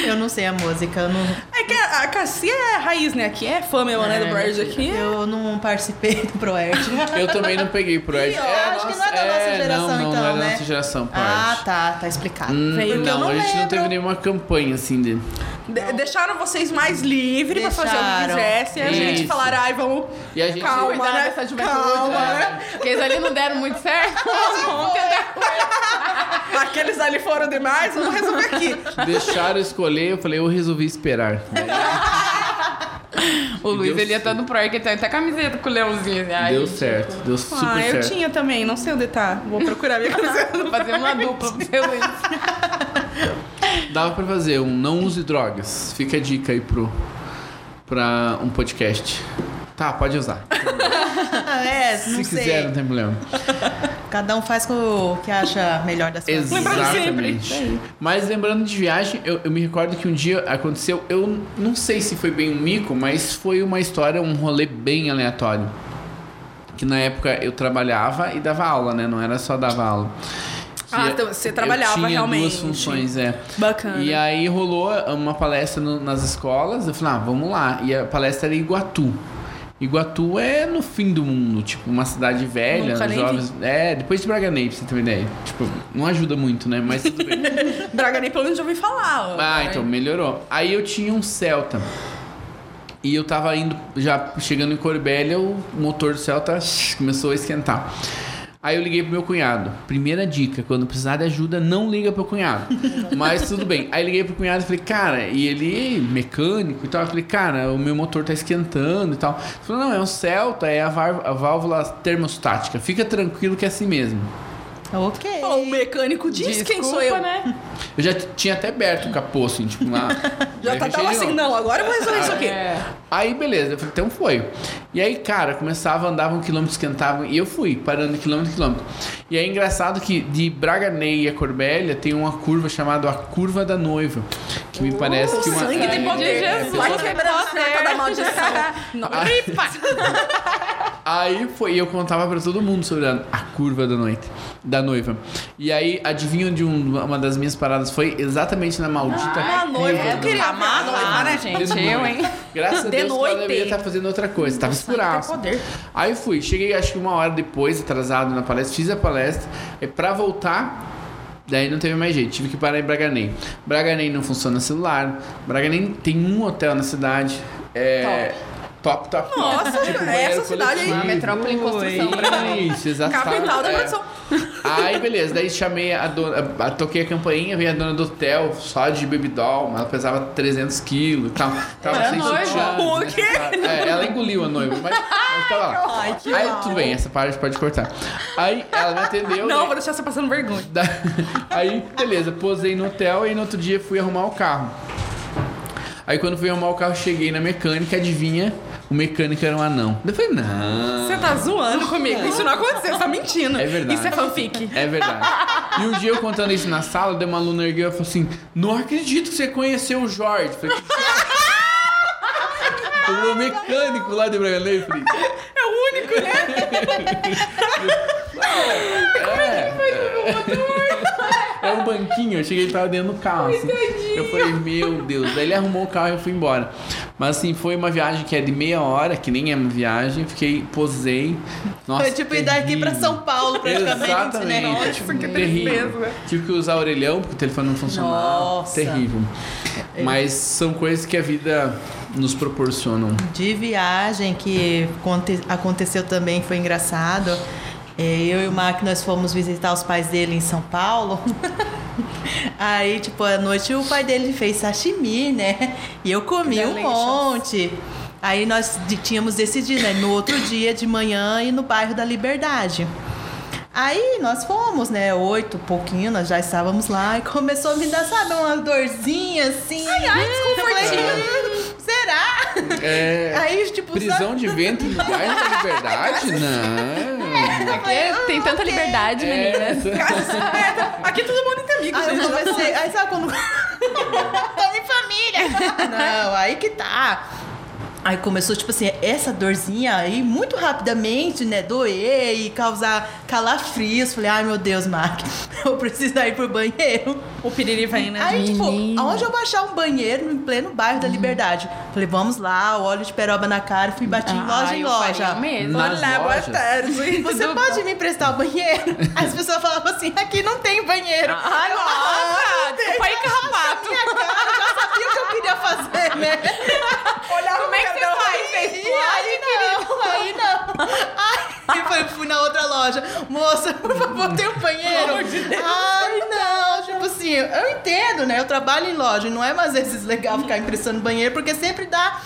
[0.05, 1.21] Eu não sei a música, eu não,
[1.55, 3.25] É que a, a Cassia é raiz, né?
[3.25, 4.21] Aqui é fã mesmo, né?
[4.21, 4.89] Do ProErd aqui.
[4.89, 6.79] eu não participei do Proerd.
[7.19, 8.35] Eu também não peguei pro Erd.
[8.35, 10.39] Ih, ó, acho que não é da nossa geração, não, não, então, não é da
[10.39, 10.51] né?
[10.53, 12.53] nossa geração, pro Ah, tá, tá explicado.
[12.53, 13.69] Hum, não, não a gente não lembro.
[13.69, 15.19] teve nenhuma campanha assim de.
[15.69, 18.83] De- deixaram vocês mais livres pra fazer o que quisessem.
[18.83, 20.07] A gente falaram, ai, vamos.
[20.35, 20.61] E a gente.
[20.61, 21.25] Calma, Cuidar né?
[21.25, 22.35] dessa juventude, Calma, né?
[22.39, 22.61] né?
[22.73, 24.25] Porque eles ali não deram muito certo.
[24.65, 25.29] Vamos tentar.
[26.63, 28.77] Aqueles ali foram demais, vamos resolver aqui.
[29.07, 31.41] Deixaram escolher, eu falei, eu resolvi esperar.
[33.63, 36.23] O Luiz, Deu ele ia estar no pro, que tem até camiseta com o leãozinho.
[36.23, 36.33] assim.
[36.33, 38.09] Ai, Deu certo, deu super ah, eu certo.
[38.09, 39.43] tinha também, não sei onde tá.
[39.49, 40.65] Vou procurar minha camiseta.
[40.71, 42.01] Fazer uma dupla pro seu Luiz.
[43.93, 45.93] Dava pra fazer um não use drogas.
[45.97, 46.91] Fica a dica aí pro,
[47.87, 49.21] pra um podcast.
[49.79, 50.45] Tá, pode usar.
[50.51, 52.39] Ah, é, não Se sei.
[52.43, 53.15] quiser, não tem problema.
[54.11, 56.51] Cada um faz com o que acha melhor das coisas.
[56.51, 57.79] Exatamente.
[58.01, 62.01] Mas lembrando de viagem, eu, eu me recordo que um dia aconteceu, eu não sei
[62.01, 65.69] se foi bem um mico, mas foi uma história, um rolê bem aleatório.
[66.77, 69.07] Que na época eu trabalhava e dava aula, né?
[69.07, 70.11] Não era só dava aula.
[70.91, 72.41] Ah, E então você eu trabalhava tinha realmente.
[72.43, 73.39] duas funções, é.
[73.59, 73.99] Bacana.
[74.03, 77.81] E aí rolou uma palestra no- nas escolas, eu falei, ah, vamos lá.
[77.85, 79.13] E a palestra era em Iguatu.
[79.81, 83.55] Iguatu é no fim do mundo, tipo, uma cidade velha, Nunca jovens.
[83.61, 85.27] É, depois de Braganei, pra você ter uma ideia.
[85.45, 86.83] Tipo, não ajuda muito, né?
[86.85, 87.41] Mas tudo bem.
[87.95, 89.37] Braga nem pelo menos já ouvi falar.
[89.39, 90.45] ah, então, melhorou.
[90.51, 91.81] Aí eu tinha um Celta.
[93.05, 96.59] E eu tava indo, já chegando em Corbélia, o motor do Celta
[96.97, 97.95] começou a esquentar.
[98.61, 99.71] Aí eu liguei pro meu cunhado.
[99.87, 102.67] Primeira dica, quando precisar de ajuda, não liga pro cunhado.
[103.17, 103.89] Mas tudo bem.
[103.93, 107.03] Aí liguei pro cunhado e falei, cara, e ele mecânico e tal.
[107.03, 109.39] Eu falei, cara, o meu motor tá esquentando e tal.
[109.39, 112.81] Ele falou, não, é um Celta, é a, a válvula termostática.
[112.81, 114.21] Fica tranquilo que é assim mesmo.
[114.93, 115.31] Ok.
[115.45, 117.21] O mecânico diz quem sou eu.
[117.21, 117.55] né?
[117.99, 120.09] Eu já tinha até aberto o capô, assim, tipo, lá.
[120.63, 122.47] Já Aí tá, tava de assim, não, agora eu vou resolver isso aqui.
[122.47, 122.81] É.
[123.11, 124.45] Aí, beleza, eu falei, então foi.
[124.93, 128.85] E aí, cara, começava, andava um quilômetro, esquentava, e eu fui, parando quilômetro, quilômetro.
[129.31, 133.77] E é engraçado que de Braganei a Corbélia tem uma curva chamada a Curva da
[133.77, 134.21] Noiva.
[134.73, 135.61] Que me parece que O uma.
[135.61, 136.41] sangue tem poder.
[136.41, 136.77] Jesus.
[136.77, 138.25] Vai quebrar a cerca da maldição.
[138.95, 139.09] Não,
[141.05, 144.29] Aí foi, e eu contava pra todo mundo sobre a, a curva da noite,
[144.63, 145.17] da noiva.
[145.59, 148.15] E aí, adivinha onde um- uma das minhas paradas foi?
[148.19, 149.99] Exatamente na maldita Ah, noiva.
[149.99, 150.49] curva Eu queria noiva.
[150.51, 151.39] amar a noiva, né?
[151.43, 152.23] gente, eu, hein?
[152.55, 153.37] Graças a De Deus noite.
[153.41, 154.59] deveria estar fazendo outra coisa.
[154.59, 155.31] Tava escuraço.
[155.33, 155.61] poder.
[155.95, 159.49] Aí fui, cheguei acho que uma hora depois, atrasado na palestra, fiz a palestra.
[159.81, 160.87] E pra voltar,
[161.47, 163.35] daí não teve mais jeito, tive que parar em Braganém.
[163.67, 165.19] Braganém não funciona celular.
[165.47, 167.39] Braganém tem um hotel na cidade.
[167.75, 168.33] É.
[168.33, 168.48] Top,
[168.83, 169.09] top.
[169.11, 169.39] top.
[169.39, 170.93] Nossa, Tipo, essa cidade aí.
[170.93, 172.11] Uma metrópole em construção.
[172.59, 173.25] Isso, exatamente.
[173.25, 173.75] Capital da É.
[173.75, 174.03] produção.
[174.63, 175.33] Aí, beleza.
[175.35, 179.07] Daí chamei a dona, a- toquei a campainha, veio a dona do hotel, só de
[179.07, 181.51] baby doll, ela pesava 300 quilos e tal.
[181.83, 182.45] Tava Era sem noiva.
[182.45, 183.07] sutiã, O né?
[183.07, 183.23] quê?
[183.23, 186.01] É, ela engoliu a noiva, mas, mas tava lá.
[186.03, 187.91] Ai, que Aí, tudo bem, essa parte pode cortar.
[188.37, 189.47] Aí, ela me atendeu.
[189.47, 190.63] Não, daí- vou deixar você passando vergonha.
[191.51, 194.71] Aí, beleza, posei no hotel e no outro dia fui arrumar o carro.
[196.07, 198.53] Aí, quando fui arrumar o carro, cheguei na mecânica, adivinha?
[198.91, 200.01] O mecânico era um anão.
[200.05, 201.07] Eu falei, não.
[201.07, 202.27] Você tá zoando comigo.
[202.27, 203.61] Isso não aconteceu, você tá mentindo.
[203.61, 203.99] É verdade.
[203.99, 204.71] Isso é fanfic.
[204.75, 205.29] É verdade.
[205.81, 208.27] E um dia eu contando isso na sala, deu uma aluna ergueu e falou assim:
[208.55, 210.53] Não acredito que você conheceu o Jorge.
[210.63, 210.73] Eu
[213.15, 214.79] Falei, o mecânico lá de Braganei.
[214.79, 215.05] Eu Falei,
[215.55, 216.33] É o único, né?
[219.45, 221.15] é
[221.63, 222.39] um banquinho.
[222.39, 223.49] Eu cheguei e tava dentro do carro.
[223.49, 223.69] Assim.
[224.17, 225.35] Eu falei, meu Deus.
[225.35, 226.71] Daí ele arrumou o carro e eu fui embora.
[227.19, 230.25] Mas assim, foi uma viagem que é de meia hora, que nem é uma viagem.
[230.25, 231.37] Fiquei, posei.
[231.87, 233.01] Nossa, Foi tipo ir daqui pra terrível.
[233.01, 234.05] São Paulo, praticamente, né?
[234.07, 234.89] Exatamente.
[234.89, 235.87] Ótimo, porque tem terrível.
[235.87, 236.13] peso, né?
[236.29, 238.15] Tive que usar orelhão porque o telefone não funcionava.
[238.15, 238.75] Nossa.
[238.75, 239.21] Terrível.
[240.03, 241.75] Mas são coisas que a vida
[242.15, 243.17] nos proporcionam.
[243.35, 247.37] De viagem que conte- aconteceu também, foi engraçado.
[247.99, 251.21] É, eu e o Mark, nós fomos visitar os pais dele em São Paulo.
[252.57, 255.77] Aí, tipo, à noite o pai dele fez sashimi, né?
[256.05, 257.73] E eu comi um monte.
[258.23, 259.95] Aí nós tínhamos decidido, né?
[259.95, 262.87] No outro dia de manhã ir no bairro da Liberdade.
[263.75, 265.13] Aí nós fomos, né?
[265.13, 269.87] Oito, pouquinho, nós já estávamos lá e começou a me dar, sabe, uma dorzinha assim.
[269.89, 271.75] Ai, ai, desconfortinho.
[271.79, 272.55] Será?
[272.83, 274.41] É, Aí, tipo, prisão sabe?
[274.41, 276.27] de ventre no bairro da liberdade?
[276.39, 277.18] Não.
[277.75, 278.65] Porque tem tanta ok.
[278.65, 279.79] liberdade, meninas.
[281.05, 282.33] Aqui todo mundo tem amigos, Aí eu gente.
[282.45, 282.75] comecei.
[282.75, 283.33] Aí sabe quando.
[283.33, 285.49] Tamo em família!
[286.25, 287.23] Não, aí que tá.
[288.05, 291.63] Aí começou, tipo assim, essa dorzinha aí, muito rapidamente, né?
[291.63, 294.15] Doer e causar calafrios.
[294.15, 295.21] Falei, ai meu Deus, Mark,
[295.65, 297.21] eu preciso ir pro banheiro.
[297.43, 298.21] O piriri vem, né?
[298.23, 299.03] Aí, tipo, Menina.
[299.03, 301.69] aonde eu vou achar um banheiro em pleno bairro da Liberdade?
[301.93, 305.15] Falei, vamos lá, óleo de peroba na cara, fui bati em loja Ah, em loja.
[305.27, 305.77] faria o mesmo.
[305.77, 306.47] Nas Olá, boa lojas?
[306.53, 306.93] tarde.
[307.23, 308.97] Você Tudo pode me emprestar o banheiro?
[309.15, 311.35] As pessoas falavam assim, aqui não tem banheiro.
[311.37, 312.73] Ai, nossa!
[312.77, 313.89] Desculpa aí, carrapato.
[313.89, 316.39] Minha cara, eu já sabia o que eu queria fazer, né?
[317.31, 318.51] Olhava Como é que você faz?
[318.53, 321.39] E aí não, aí não.
[321.69, 323.05] Aí foi, fui na outra loja.
[323.29, 325.17] Moça, por favor, tem um banheiro?
[325.17, 325.63] Pelo de Deus.
[325.65, 326.83] Ai, não.
[326.83, 328.41] Tipo assim, eu entendo, né?
[328.41, 332.21] Eu trabalho em loja não é mais vezes legal ficar impressando banheiro, porque sempre dá.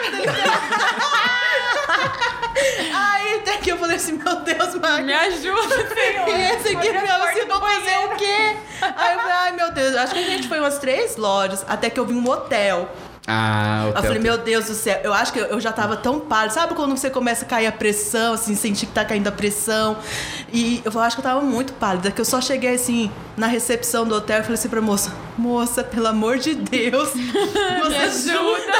[2.94, 5.06] Aí até que eu falei assim, meu Deus, Marcos.
[5.06, 6.28] Me ajuda, senhor.
[6.28, 8.56] E esse aqui, Olha a meu, porta você do vai fazer o quê?
[8.82, 11.88] Aí eu falei, ai meu Deus, acho que a gente foi umas três lojas, até
[11.90, 12.88] que eu vi um hotel.
[13.32, 16.18] Ah, o Eu falei, meu Deus do céu, eu acho que eu já tava tão
[16.18, 16.52] pálido.
[16.52, 19.96] Sabe quando você começa a cair a pressão, assim, sentir que tá caindo a pressão?
[20.52, 24.04] E eu acho que eu tava muito pálida, que eu só cheguei assim na recepção
[24.04, 27.14] do hotel e falei assim pra moça: Moça, pelo amor de Deus,
[27.88, 28.72] me ajuda.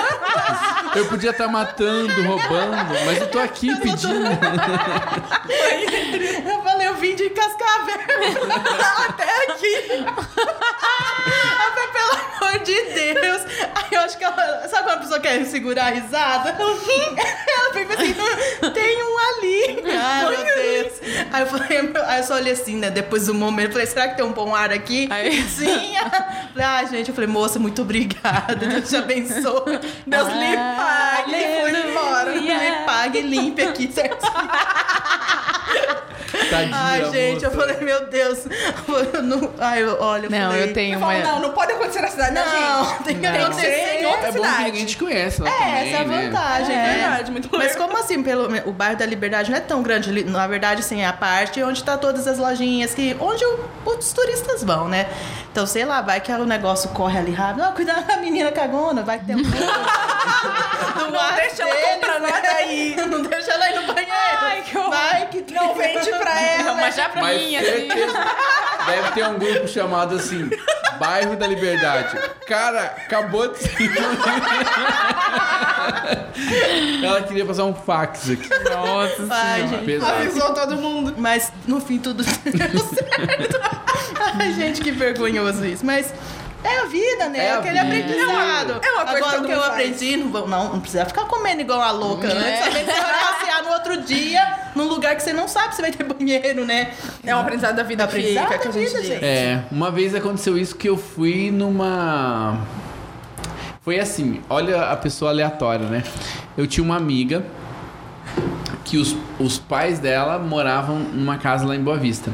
[0.96, 4.30] Eu podia estar matando, roubando, mas eu tô aqui pedindo.
[6.44, 7.94] Eu falei, eu vim de Cascavel
[9.08, 9.74] até aqui.
[10.00, 10.14] Eu
[11.72, 13.42] falei, pelo amor de Deus.
[13.74, 14.39] Aí eu acho que ela.
[14.68, 16.50] Sabe quando a pessoa quer segurar a risada?
[16.60, 18.14] Ela fica assim,
[18.72, 19.82] tem um ali.
[19.96, 20.92] Ai, meu Deus.
[21.32, 22.90] Aí eu falei, aí eu só olhei assim, né?
[22.90, 25.08] Depois do momento, falei, será que tem um bom ar aqui?
[25.10, 25.94] Aí- Sim.
[26.52, 28.56] Falei, ah, gente, eu falei, moça, muito obrigada.
[28.56, 29.78] Deus te abençoe.
[30.04, 31.32] Deus lhe pague.
[31.36, 32.32] E fui embora.
[32.32, 34.32] Me pague e limpe aqui certinho.
[36.50, 37.60] Tadinha, Ai, gente, eu moça.
[37.66, 38.38] falei, meu Deus.
[39.14, 39.52] Eu não...
[39.58, 40.62] Ai, eu, olha, eu Não, falei...
[40.64, 41.22] eu tenho Eu falo, uma.
[41.22, 43.02] não, não pode acontecer na cidade, não, Não, gente.
[43.04, 43.34] tem que Não.
[43.44, 44.64] acontecer em outra É bom que cidade.
[44.64, 46.22] ninguém te conhece lá É, também, essa é a né?
[46.28, 46.92] vantagem, É né?
[46.98, 50.24] verdade, muito Mas como assim, pelo, o bairro da Liberdade não é tão grande?
[50.24, 53.44] Na verdade, sim, é a parte onde tá todas as lojinhas, que, onde
[53.84, 55.06] os turistas vão, né?
[55.52, 57.58] Então, sei lá, vai que o negócio corre ali rápido.
[57.64, 59.42] Não, cuidado da menina cagona, vai que tem um...
[60.96, 62.94] não Não deixa ela comprar nada aí.
[63.10, 64.10] Não deixa ela ir no banheiro.
[64.42, 64.90] Ai, que horror.
[64.90, 66.72] Vai que Não vende pra É ela.
[66.72, 67.88] uma já pra Mas mim, assim.
[68.86, 70.48] deve ter um grupo chamado assim,
[70.98, 72.16] Bairro da Liberdade.
[72.46, 73.76] Cara, acabou de ser.
[77.04, 78.48] Ela queria passar um fax aqui.
[78.70, 79.76] Nossa Ai, senhora.
[79.78, 79.84] gente.
[79.86, 80.12] Pesado.
[80.12, 81.14] Avisou todo mundo.
[81.16, 83.60] Mas no fim tudo deu certo.
[84.38, 85.84] Ai, gente, que vergonhoso isso.
[85.84, 86.12] Mas
[86.62, 87.38] é a vida, né?
[87.38, 87.86] É É a aquele vida.
[87.86, 88.80] aprendizado.
[88.84, 89.70] É uma coisa que Agora o todo que eu faz.
[89.72, 92.32] aprendi, não, vou- não, não precisa ficar comendo igual a louca É.
[92.32, 92.76] antes.
[93.80, 96.92] Outro dia, num lugar que você não sabe se vai ter banheiro, né?
[97.24, 99.24] É um aprendizado da vida que Aprendizado fica, que a da gente vida, gente.
[99.24, 102.66] É, uma vez aconteceu isso que eu fui numa.
[103.82, 106.02] Foi assim, olha a pessoa aleatória, né?
[106.56, 107.44] Eu tinha uma amiga
[108.84, 112.30] que os, os pais dela moravam numa casa lá em Boa Vista.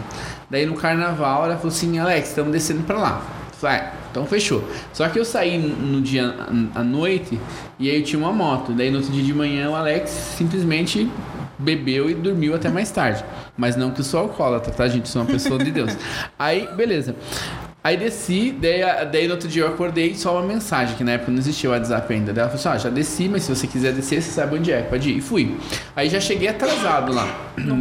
[0.50, 3.22] Daí no carnaval ela falou assim: Alex, estamos descendo pra lá.
[3.48, 4.64] Eu Falei, ah, então fechou.
[4.92, 6.34] Só que eu saí no dia
[6.74, 7.38] à noite
[7.78, 8.72] e aí eu tinha uma moto.
[8.72, 11.10] Daí no outro dia de manhã o Alex simplesmente
[11.58, 13.24] bebeu e dormiu até mais tarde.
[13.56, 15.08] Mas não que eu sou alcoólatra, tá, gente?
[15.08, 15.96] Sou uma pessoa de Deus.
[16.38, 17.14] Aí, beleza.
[17.86, 18.80] Aí desci, daí,
[19.12, 21.72] daí no outro dia eu acordei só uma mensagem, que na época não existia o
[21.72, 22.32] WhatsApp ainda.
[22.32, 24.72] Daí ela falou assim: ó, já desci, mas se você quiser descer, você sabe onde
[24.72, 25.18] é, pode ir.
[25.18, 25.56] E fui.
[25.94, 27.28] Aí já cheguei atrasado lá.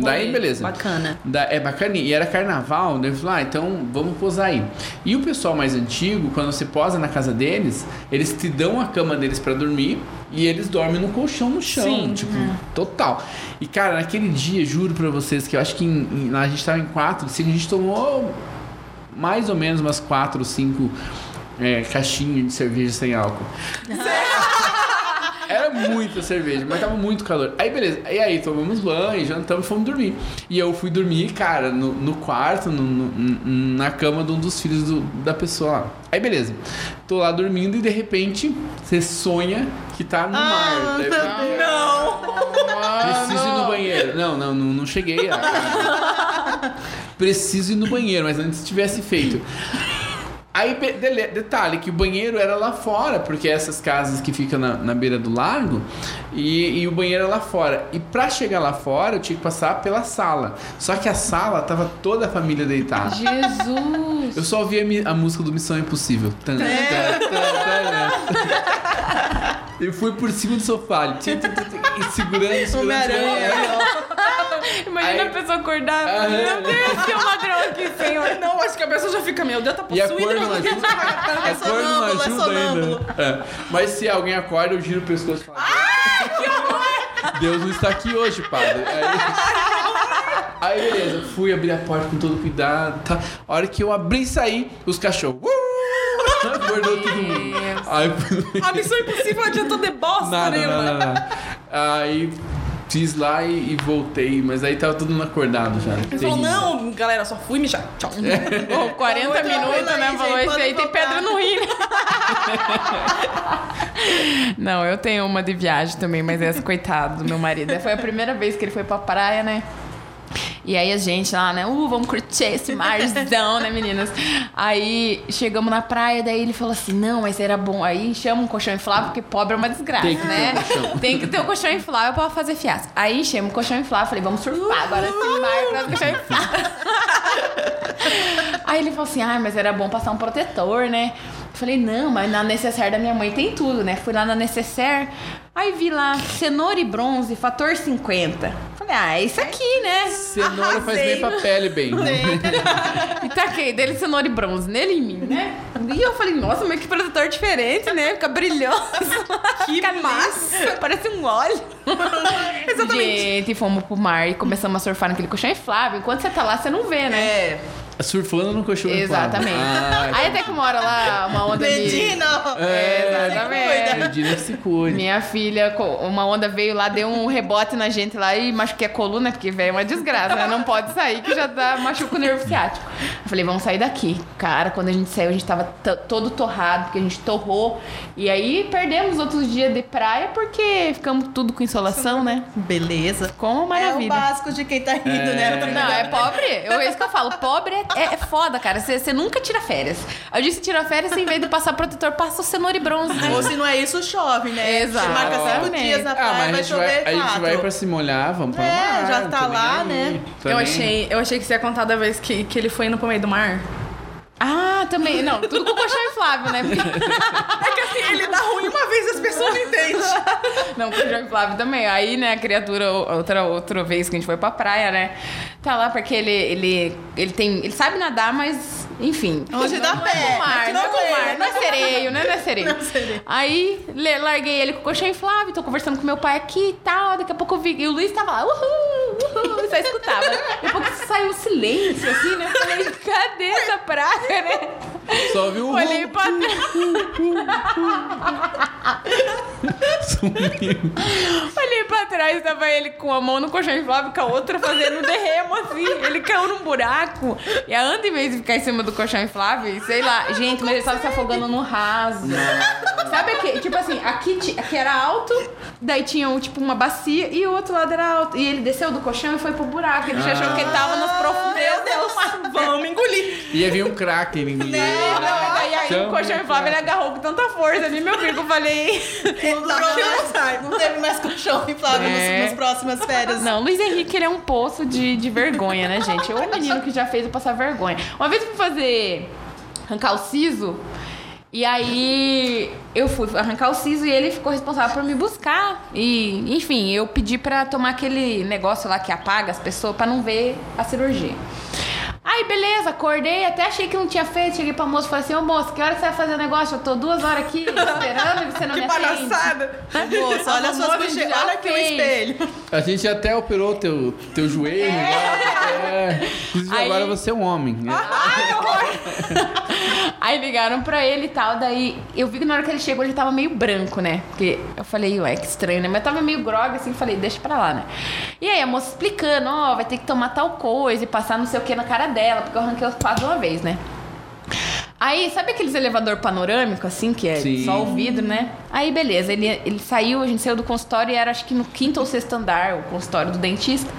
[0.03, 0.61] daí, beleza.
[0.61, 1.17] Bacana.
[1.25, 2.05] Da, é bacaninha.
[2.05, 4.63] E era carnaval, daí eu falei, ah, então vamos posar aí.
[5.03, 8.85] E o pessoal mais antigo, quando você posa na casa deles, eles te dão a
[8.85, 9.97] cama deles pra dormir
[10.31, 11.83] e eles dormem no colchão no chão.
[11.83, 12.13] Sim.
[12.13, 12.31] tipo,
[12.75, 13.25] total.
[13.59, 16.63] E cara, naquele dia, juro pra vocês que eu acho que em- em- a gente
[16.63, 18.31] tava em quatro, assim, a gente tomou
[19.15, 20.89] mais ou menos umas quatro ou cinco
[21.59, 23.45] é, caixinhas de cerveja sem álcool.
[25.47, 27.53] Era muita cerveja, mas tava muito calor.
[27.57, 30.15] Aí beleza, e aí tomamos banho, jantamos e fomos dormir.
[30.49, 34.59] E eu fui dormir, cara, no, no quarto, no- no- na cama de um dos
[34.61, 35.87] filhos do- da pessoa lá.
[36.11, 36.53] Aí beleza,
[37.07, 40.97] tô lá dormindo e de repente você sonha que tá no Ah, mar.
[40.97, 42.15] Daí falei, Não!
[43.25, 44.17] Preciso ir no banheiro.
[44.17, 45.29] Não, não, não, não cheguei.
[45.29, 46.75] a-
[47.17, 49.41] Preciso ir no banheiro, mas antes tivesse feito.
[50.55, 50.73] Aí,
[51.33, 55.19] detalhe, que o banheiro era lá fora, porque essas casas que ficam na, na beira
[55.19, 55.81] do lago,
[56.31, 57.85] e, e o banheiro era lá fora.
[57.91, 60.55] E pra chegar lá fora, eu tinha que passar pela sala.
[60.79, 63.13] Só que a sala tava toda a família deitada.
[63.13, 64.37] Jesus!
[64.37, 66.33] Eu só ouvia a, música do Missão Impossível.
[66.45, 67.19] Tan, tan, tan,
[68.29, 68.55] tan.
[69.77, 72.79] Eu fui por cima do sofá, segurando, segurando.
[72.79, 73.94] Homem-Aranha.
[75.05, 76.07] Imagina Aí- a pessoa acordar.
[76.07, 78.29] Ah, Meu Deus, tem um ladrão aqui, senhor.
[78.41, 80.33] Não, acho que a pessoa já fica, meu Deus, tá E a possuída.
[80.33, 80.69] cor não ajuda.
[80.71, 83.05] Não sonâmbulo, é ajuda sonâmbulo.
[83.09, 83.23] ainda.
[83.23, 83.43] É.
[83.69, 85.57] Mas se alguém acorda, eu giro o pescoço e falo.
[87.39, 88.83] Deus não está aqui hoje, padre.
[90.61, 93.01] Aí, aí, beleza, fui abrir a porta com todo cuidado.
[93.03, 93.19] Tá.
[93.47, 95.41] A hora que eu abri e saí, os cachorros.
[95.43, 95.65] Uh!
[96.47, 97.57] Acordou todo mundo.
[97.87, 98.11] Aí,
[98.61, 100.81] A missão impossível adiantou de bosta nada, nenhuma.
[100.83, 101.29] nada, nada.
[101.71, 102.31] Aí
[102.95, 105.91] fiz lá e, e voltei, mas aí tava todo mundo acordado já.
[106.09, 107.85] Ele falou, não, galera, só fui mijar.
[107.99, 108.09] Tchau.
[108.09, 110.07] Pô, 40 Outra minutos, né?
[110.07, 111.57] aí, Falou isso aí, tem pedra no rim.
[114.57, 117.77] Não, eu tenho uma de viagem também, mas essa, coitado do meu marido.
[117.79, 119.61] Foi a primeira vez que ele foi pra praia, né?
[120.63, 121.65] E aí a gente lá, né?
[121.65, 124.11] Uh, vamos curtir esse marzão, né, meninas?
[124.53, 127.83] Aí chegamos na praia, daí ele falou assim: não, mas era bom.
[127.83, 130.53] Aí chama um colchão inflável, porque pobre é uma desgraça, Tem que ter né?
[130.93, 130.97] um.
[130.97, 132.91] Tem que ter um colchão inflável pra fazer fiasco.
[132.95, 136.65] Aí chama um colchão inflável, falei, vamos surfar agora esse mar pra colchão inflável.
[138.65, 141.13] Aí ele falou assim: ah, mas era bom passar um protetor, né?
[141.55, 143.95] Falei, não, mas na necessaire da minha mãe tem tudo, né?
[143.95, 145.07] Fui lá na necessaire,
[145.53, 148.51] aí vi lá cenoura e bronze, fator 50.
[148.75, 150.09] Falei, ah, é isso aqui, né?
[150.09, 151.05] Cenoura faz Arrasei.
[151.05, 151.91] bem pra pele, bem.
[153.23, 155.55] E taquei dele cenoura e bronze nele e em mim, né?
[155.95, 158.13] E eu falei, nossa, mas que protetor diferente, né?
[158.13, 158.83] Fica brilhoso.
[159.65, 160.77] Que Fica massa.
[160.79, 161.59] Parece um óleo.
[162.67, 163.21] Exatamente.
[163.21, 165.99] Gente, fomos pro mar e começamos a surfar naquele colchão inflável.
[165.99, 167.17] Enquanto você tá lá, você não vê, né?
[167.19, 167.59] É.
[168.01, 169.55] Surfando no colchão Exatamente.
[169.57, 171.73] Ah, Aí até que uma hora lá, uma onda de...
[171.79, 172.25] Medina!
[172.59, 173.95] É, Exatamente.
[173.99, 174.95] Medina que se cuide.
[174.97, 178.87] Minha filha, co- uma onda veio lá, deu um rebote na gente lá e machuquei
[178.87, 180.47] a coluna, porque velho é uma desgraça, né?
[180.47, 182.85] Não pode sair, que já dá, machuca o nervo ciático.
[183.25, 184.21] Eu falei, vamos sair daqui.
[184.37, 185.63] Cara, quando a gente saiu, a gente tava
[186.07, 187.81] todo torrado, porque a gente torrou.
[188.15, 192.43] E aí perdemos outros dias de praia, porque ficamos tudo com insolação, né?
[192.55, 193.33] Beleza.
[193.35, 194.09] Como É o maravilha.
[194.09, 195.55] básico de quem tá rindo, né?
[195.73, 196.45] Não, é pobre.
[196.65, 197.31] Eu, é isso que eu falo.
[197.39, 198.79] Pobre é, é, é foda, cara.
[198.79, 199.97] Você nunca tira férias.
[200.31, 203.11] Eu disse tira férias, em vez de passar protetor, passa o cenoura e bronze.
[203.33, 204.81] Ou se não é isso, chove, né?
[204.83, 205.07] Exato.
[205.07, 207.39] Você marca cinco dias na Ah, praia, mas a vai gente vai, chover a gente
[207.41, 209.07] vai pra se molhar, vamos pra É, mar.
[209.07, 210.19] já não tá lá, né?
[210.43, 212.97] Eu achei, eu achei que você ia contar da vez que, que ele foi indo
[212.99, 213.59] pro meio do mar.
[214.37, 215.23] Ah, também.
[215.23, 216.61] Não, tudo com colchão inflável, né?
[216.63, 219.95] Porque- É que assim, ele dá ruim uma vez e as pessoas não entendem.
[220.75, 221.87] Não, com colchão inflável também.
[221.87, 225.15] Aí, né, a criatura, outra, outra vez que a gente foi pra praia, né?
[225.63, 227.59] Tá lá porque ele, ele, ele tem.
[227.59, 229.45] Ele sabe nadar, mas, enfim.
[229.53, 231.11] Onde dá não pé, É mar, não é com é.
[231.11, 232.23] mar, não é sereio, né?
[232.23, 232.67] Não é sereio.
[232.67, 233.21] Não é sereio.
[233.25, 233.85] Aí
[234.21, 237.17] larguei ele com o colchão inflável, tô conversando com meu pai aqui e tal.
[237.17, 237.75] Daqui a pouco eu vi.
[237.79, 240.21] E o Luiz tava lá, uhul, uhul, só escutava.
[240.21, 242.51] Daqui a pouco saiu um silêncio, assim, né?
[242.53, 244.59] Eu falei, cadê essa praia, né?
[245.31, 246.45] Só viu o Olhei pra trás.
[251.57, 254.99] Olhei pra trás, tava ele com a mão no colchão inflável, com a outra fazendo
[254.99, 255.85] um derremo assim.
[255.85, 257.37] Ele caiu num buraco.
[257.67, 260.63] E a Anda, em vez de ficar em cima do colchão inflável, sei lá, gente,
[260.63, 262.27] mas ele tava se afogando no raso.
[263.09, 263.59] Sabe aqui?
[263.59, 265.33] Tipo assim, aqui, aqui era alto,
[265.81, 268.37] daí tinha tipo uma bacia e o outro lado era alto.
[268.37, 270.09] E ele desceu do colchão e foi pro buraco.
[270.09, 271.55] Ele já achou que ele tava nas profundezas.
[271.55, 272.13] Meu Deus.
[272.53, 273.45] Vamos engolir.
[273.53, 274.55] Ia vir um craque em mim.
[274.55, 278.33] Não, não, daí aí o colchão inflável ele agarrou com tanta força ali, meu filho,
[278.33, 279.01] que eu falei.
[279.43, 279.95] Não, durou
[280.35, 282.39] mais, não teve mais colchão inflável É.
[282.39, 283.41] nos, nas próximas férias.
[283.41, 286.31] Não, Luiz Henrique, ele é um poço de, de vergonha, né, gente?
[286.31, 287.97] É o menino que já fez eu passar vergonha.
[288.19, 288.74] Uma vez eu fui fazer
[289.87, 290.75] arrancar o siso,
[291.53, 295.89] e aí eu fui arrancar o siso e ele ficou responsável por me buscar.
[295.93, 300.21] E, enfim, eu pedi pra tomar aquele negócio lá que apaga as pessoas pra não
[300.21, 301.33] ver a cirurgia.
[302.35, 304.57] Aí, beleza, acordei, até achei que não tinha feito.
[304.57, 306.75] Cheguei pra moça e falei assim: Ô moço, que hora você vai fazer o negócio?
[306.75, 309.27] Eu tô duas horas aqui esperando e você não me Que atende.
[309.29, 309.85] palhaçada.
[310.19, 311.29] Moça, olha suas bochechas.
[311.29, 311.91] já Olha aqui o fez.
[311.91, 312.49] espelho.
[312.71, 314.83] A gente até operou teu, teu joelho.
[314.91, 316.29] É.
[316.49, 317.73] Inclusive, Aí- agora você é um homem.
[317.75, 317.93] né?
[320.19, 323.03] Aí ligaram pra ele e tal, daí eu vi que na hora que ele chegou
[323.03, 324.21] ele tava meio branco, né?
[324.29, 325.87] Porque eu falei, ué, que estranho, né?
[325.87, 327.83] Mas tava meio grog assim, falei, deixa pra lá, né?
[328.41, 331.45] E aí a moça explicando, ó, vai ter que tomar tal coisa e passar não
[331.45, 333.77] sei o que na cara dela, porque eu arranquei os quadros uma vez, né?
[334.99, 337.65] Aí, sabe aqueles elevador panorâmico, assim, que é Sim.
[337.65, 338.51] só o vidro, né?
[338.71, 341.65] Aí, beleza, ele, ele saiu, a gente saiu do consultório e era acho que no
[341.65, 343.91] quinto ou sexto andar, o consultório do dentista.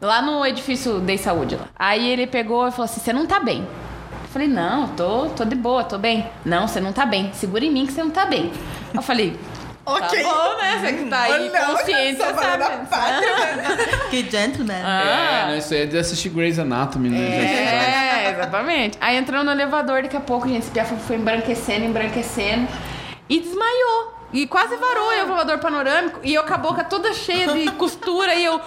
[0.00, 1.68] Lá no edifício Dei Saúde lá.
[1.76, 3.58] Aí ele pegou e falou assim: você não tá bem.
[3.60, 6.26] Eu falei, não, tô, tô de boa, tô bem.
[6.44, 7.30] Não, você não tá bem.
[7.32, 8.52] Segura em mim que você não tá bem.
[8.94, 9.36] Eu falei,
[9.88, 10.22] Ok.
[10.22, 10.78] tá bom, né?
[10.80, 12.64] Você que tá aí consciente, você sabe.
[12.90, 14.74] pátria, Que gentleman.
[14.74, 17.18] É, não, isso aí é de assistir Grey's Anatomy, né?
[17.18, 18.26] Faz.
[18.26, 18.98] É, exatamente.
[19.00, 22.68] Aí entrou no elevador, daqui a pouco, gente, esse piafo foi embranquecendo, embranquecendo.
[23.28, 24.17] E desmaiou.
[24.32, 26.20] E quase varou o elevador panorâmico.
[26.22, 28.34] E eu com a boca toda cheia de costura.
[28.34, 28.56] E eu.
[28.56, 28.60] O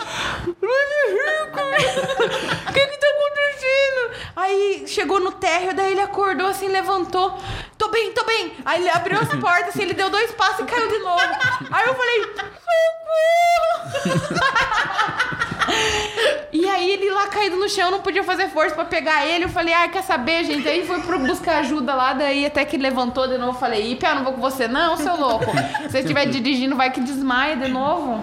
[2.73, 4.11] que que tá acontecendo?
[4.35, 7.37] Aí chegou no térreo, daí ele acordou assim, levantou.
[7.77, 8.53] Tô bem, tô bem.
[8.65, 11.21] Aí ele abriu as portas, assim, ele deu dois passos e caiu de novo.
[11.71, 12.31] Aí eu falei.
[16.51, 19.45] E aí ele lá caído no chão, não podia fazer força pra pegar ele.
[19.45, 20.67] Eu falei, ah, quer saber, gente?
[20.67, 23.51] Aí foi pro buscar ajuda lá, daí até que levantou de novo.
[23.51, 25.45] Eu falei, Ipia, não vou com você, não, seu louco.
[25.83, 28.21] Se você estiver dirigindo, vai que desmaia de novo.